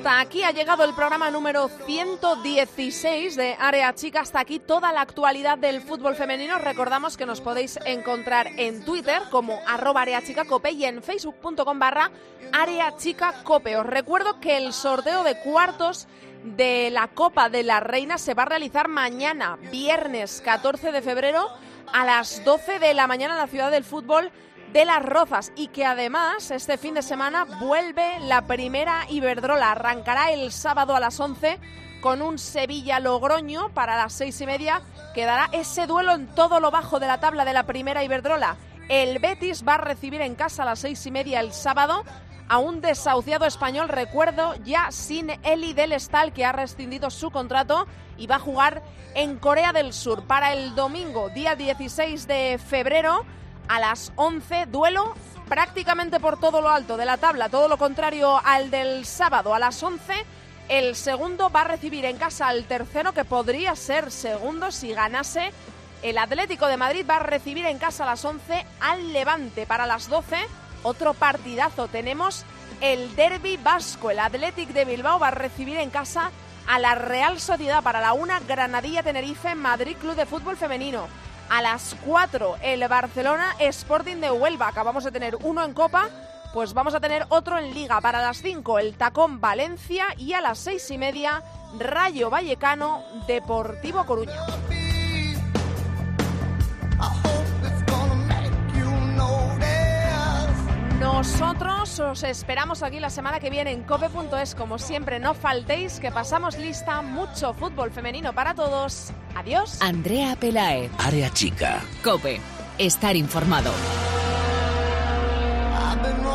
[0.08, 4.22] Hasta aquí ha llegado el programa número 116 de Área Chica.
[4.22, 6.58] Hasta aquí toda la actualidad del fútbol femenino.
[6.60, 12.10] Recordamos que nos podéis encontrar en Twitter como arroba areachicacope y en facebook.com barra
[12.53, 13.76] areachicacope.
[13.76, 16.08] Os recuerdo que el sorteo de cuartos
[16.41, 21.49] de la Copa de la Reina se va a realizar mañana, viernes 14 de febrero,
[21.91, 24.32] a las 12 de la mañana en la ciudad del fútbol
[24.74, 29.72] de Las Rozas y que además este fin de semana vuelve la primera Iberdrola.
[29.72, 31.59] Arrancará el sábado a las 11
[32.01, 34.82] con un Sevilla-Logroño para las seis y media.
[35.13, 38.57] Quedará ese duelo en todo lo bajo de la tabla de la primera Iberdrola.
[38.89, 42.03] El Betis va a recibir en casa a las seis y media el sábado
[42.49, 47.88] a un desahuciado español, recuerdo, ya sin Eli del Estal, que ha rescindido su contrato
[48.18, 48.84] y va a jugar
[49.15, 53.26] en Corea del Sur para el domingo, día 16 de febrero,
[53.68, 55.13] a las 11, duelo
[55.47, 59.59] prácticamente por todo lo alto de la tabla, todo lo contrario al del sábado a
[59.59, 60.13] las 11.
[60.68, 65.53] El segundo va a recibir en casa al tercero, que podría ser segundo si ganase.
[66.03, 69.86] El Atlético de Madrid va a recibir en casa a las 11 al Levante para
[69.86, 70.36] las 12.
[70.84, 71.88] Otro partidazo.
[71.88, 72.43] Tenemos
[72.82, 74.11] el Derby Vasco.
[74.11, 76.32] El Athletic de Bilbao va a recibir en casa
[76.68, 81.07] a la Real Sociedad para la 1 Granadilla Tenerife Madrid Club de Fútbol Femenino.
[81.50, 84.68] A las 4 el Barcelona Sporting de Huelva.
[84.68, 86.10] Acabamos de tener uno en Copa,
[86.54, 88.02] pues vamos a tener otro en Liga.
[88.02, 91.43] Para las 5 el Tacón Valencia y a las 6 y media
[91.80, 94.45] Rayo Vallecano Deportivo Coruña.
[101.00, 104.56] Nosotros os esperamos aquí la semana que viene en cope.es.
[104.56, 109.12] Como siempre, no faltéis que pasamos lista mucho fútbol femenino para todos.
[109.36, 109.80] Adiós.
[109.82, 110.89] Andrea Pelae.
[110.98, 111.82] Área chica.
[112.04, 112.41] Cope.
[112.80, 113.72] Estar informado.
[115.80, 116.28] I've been.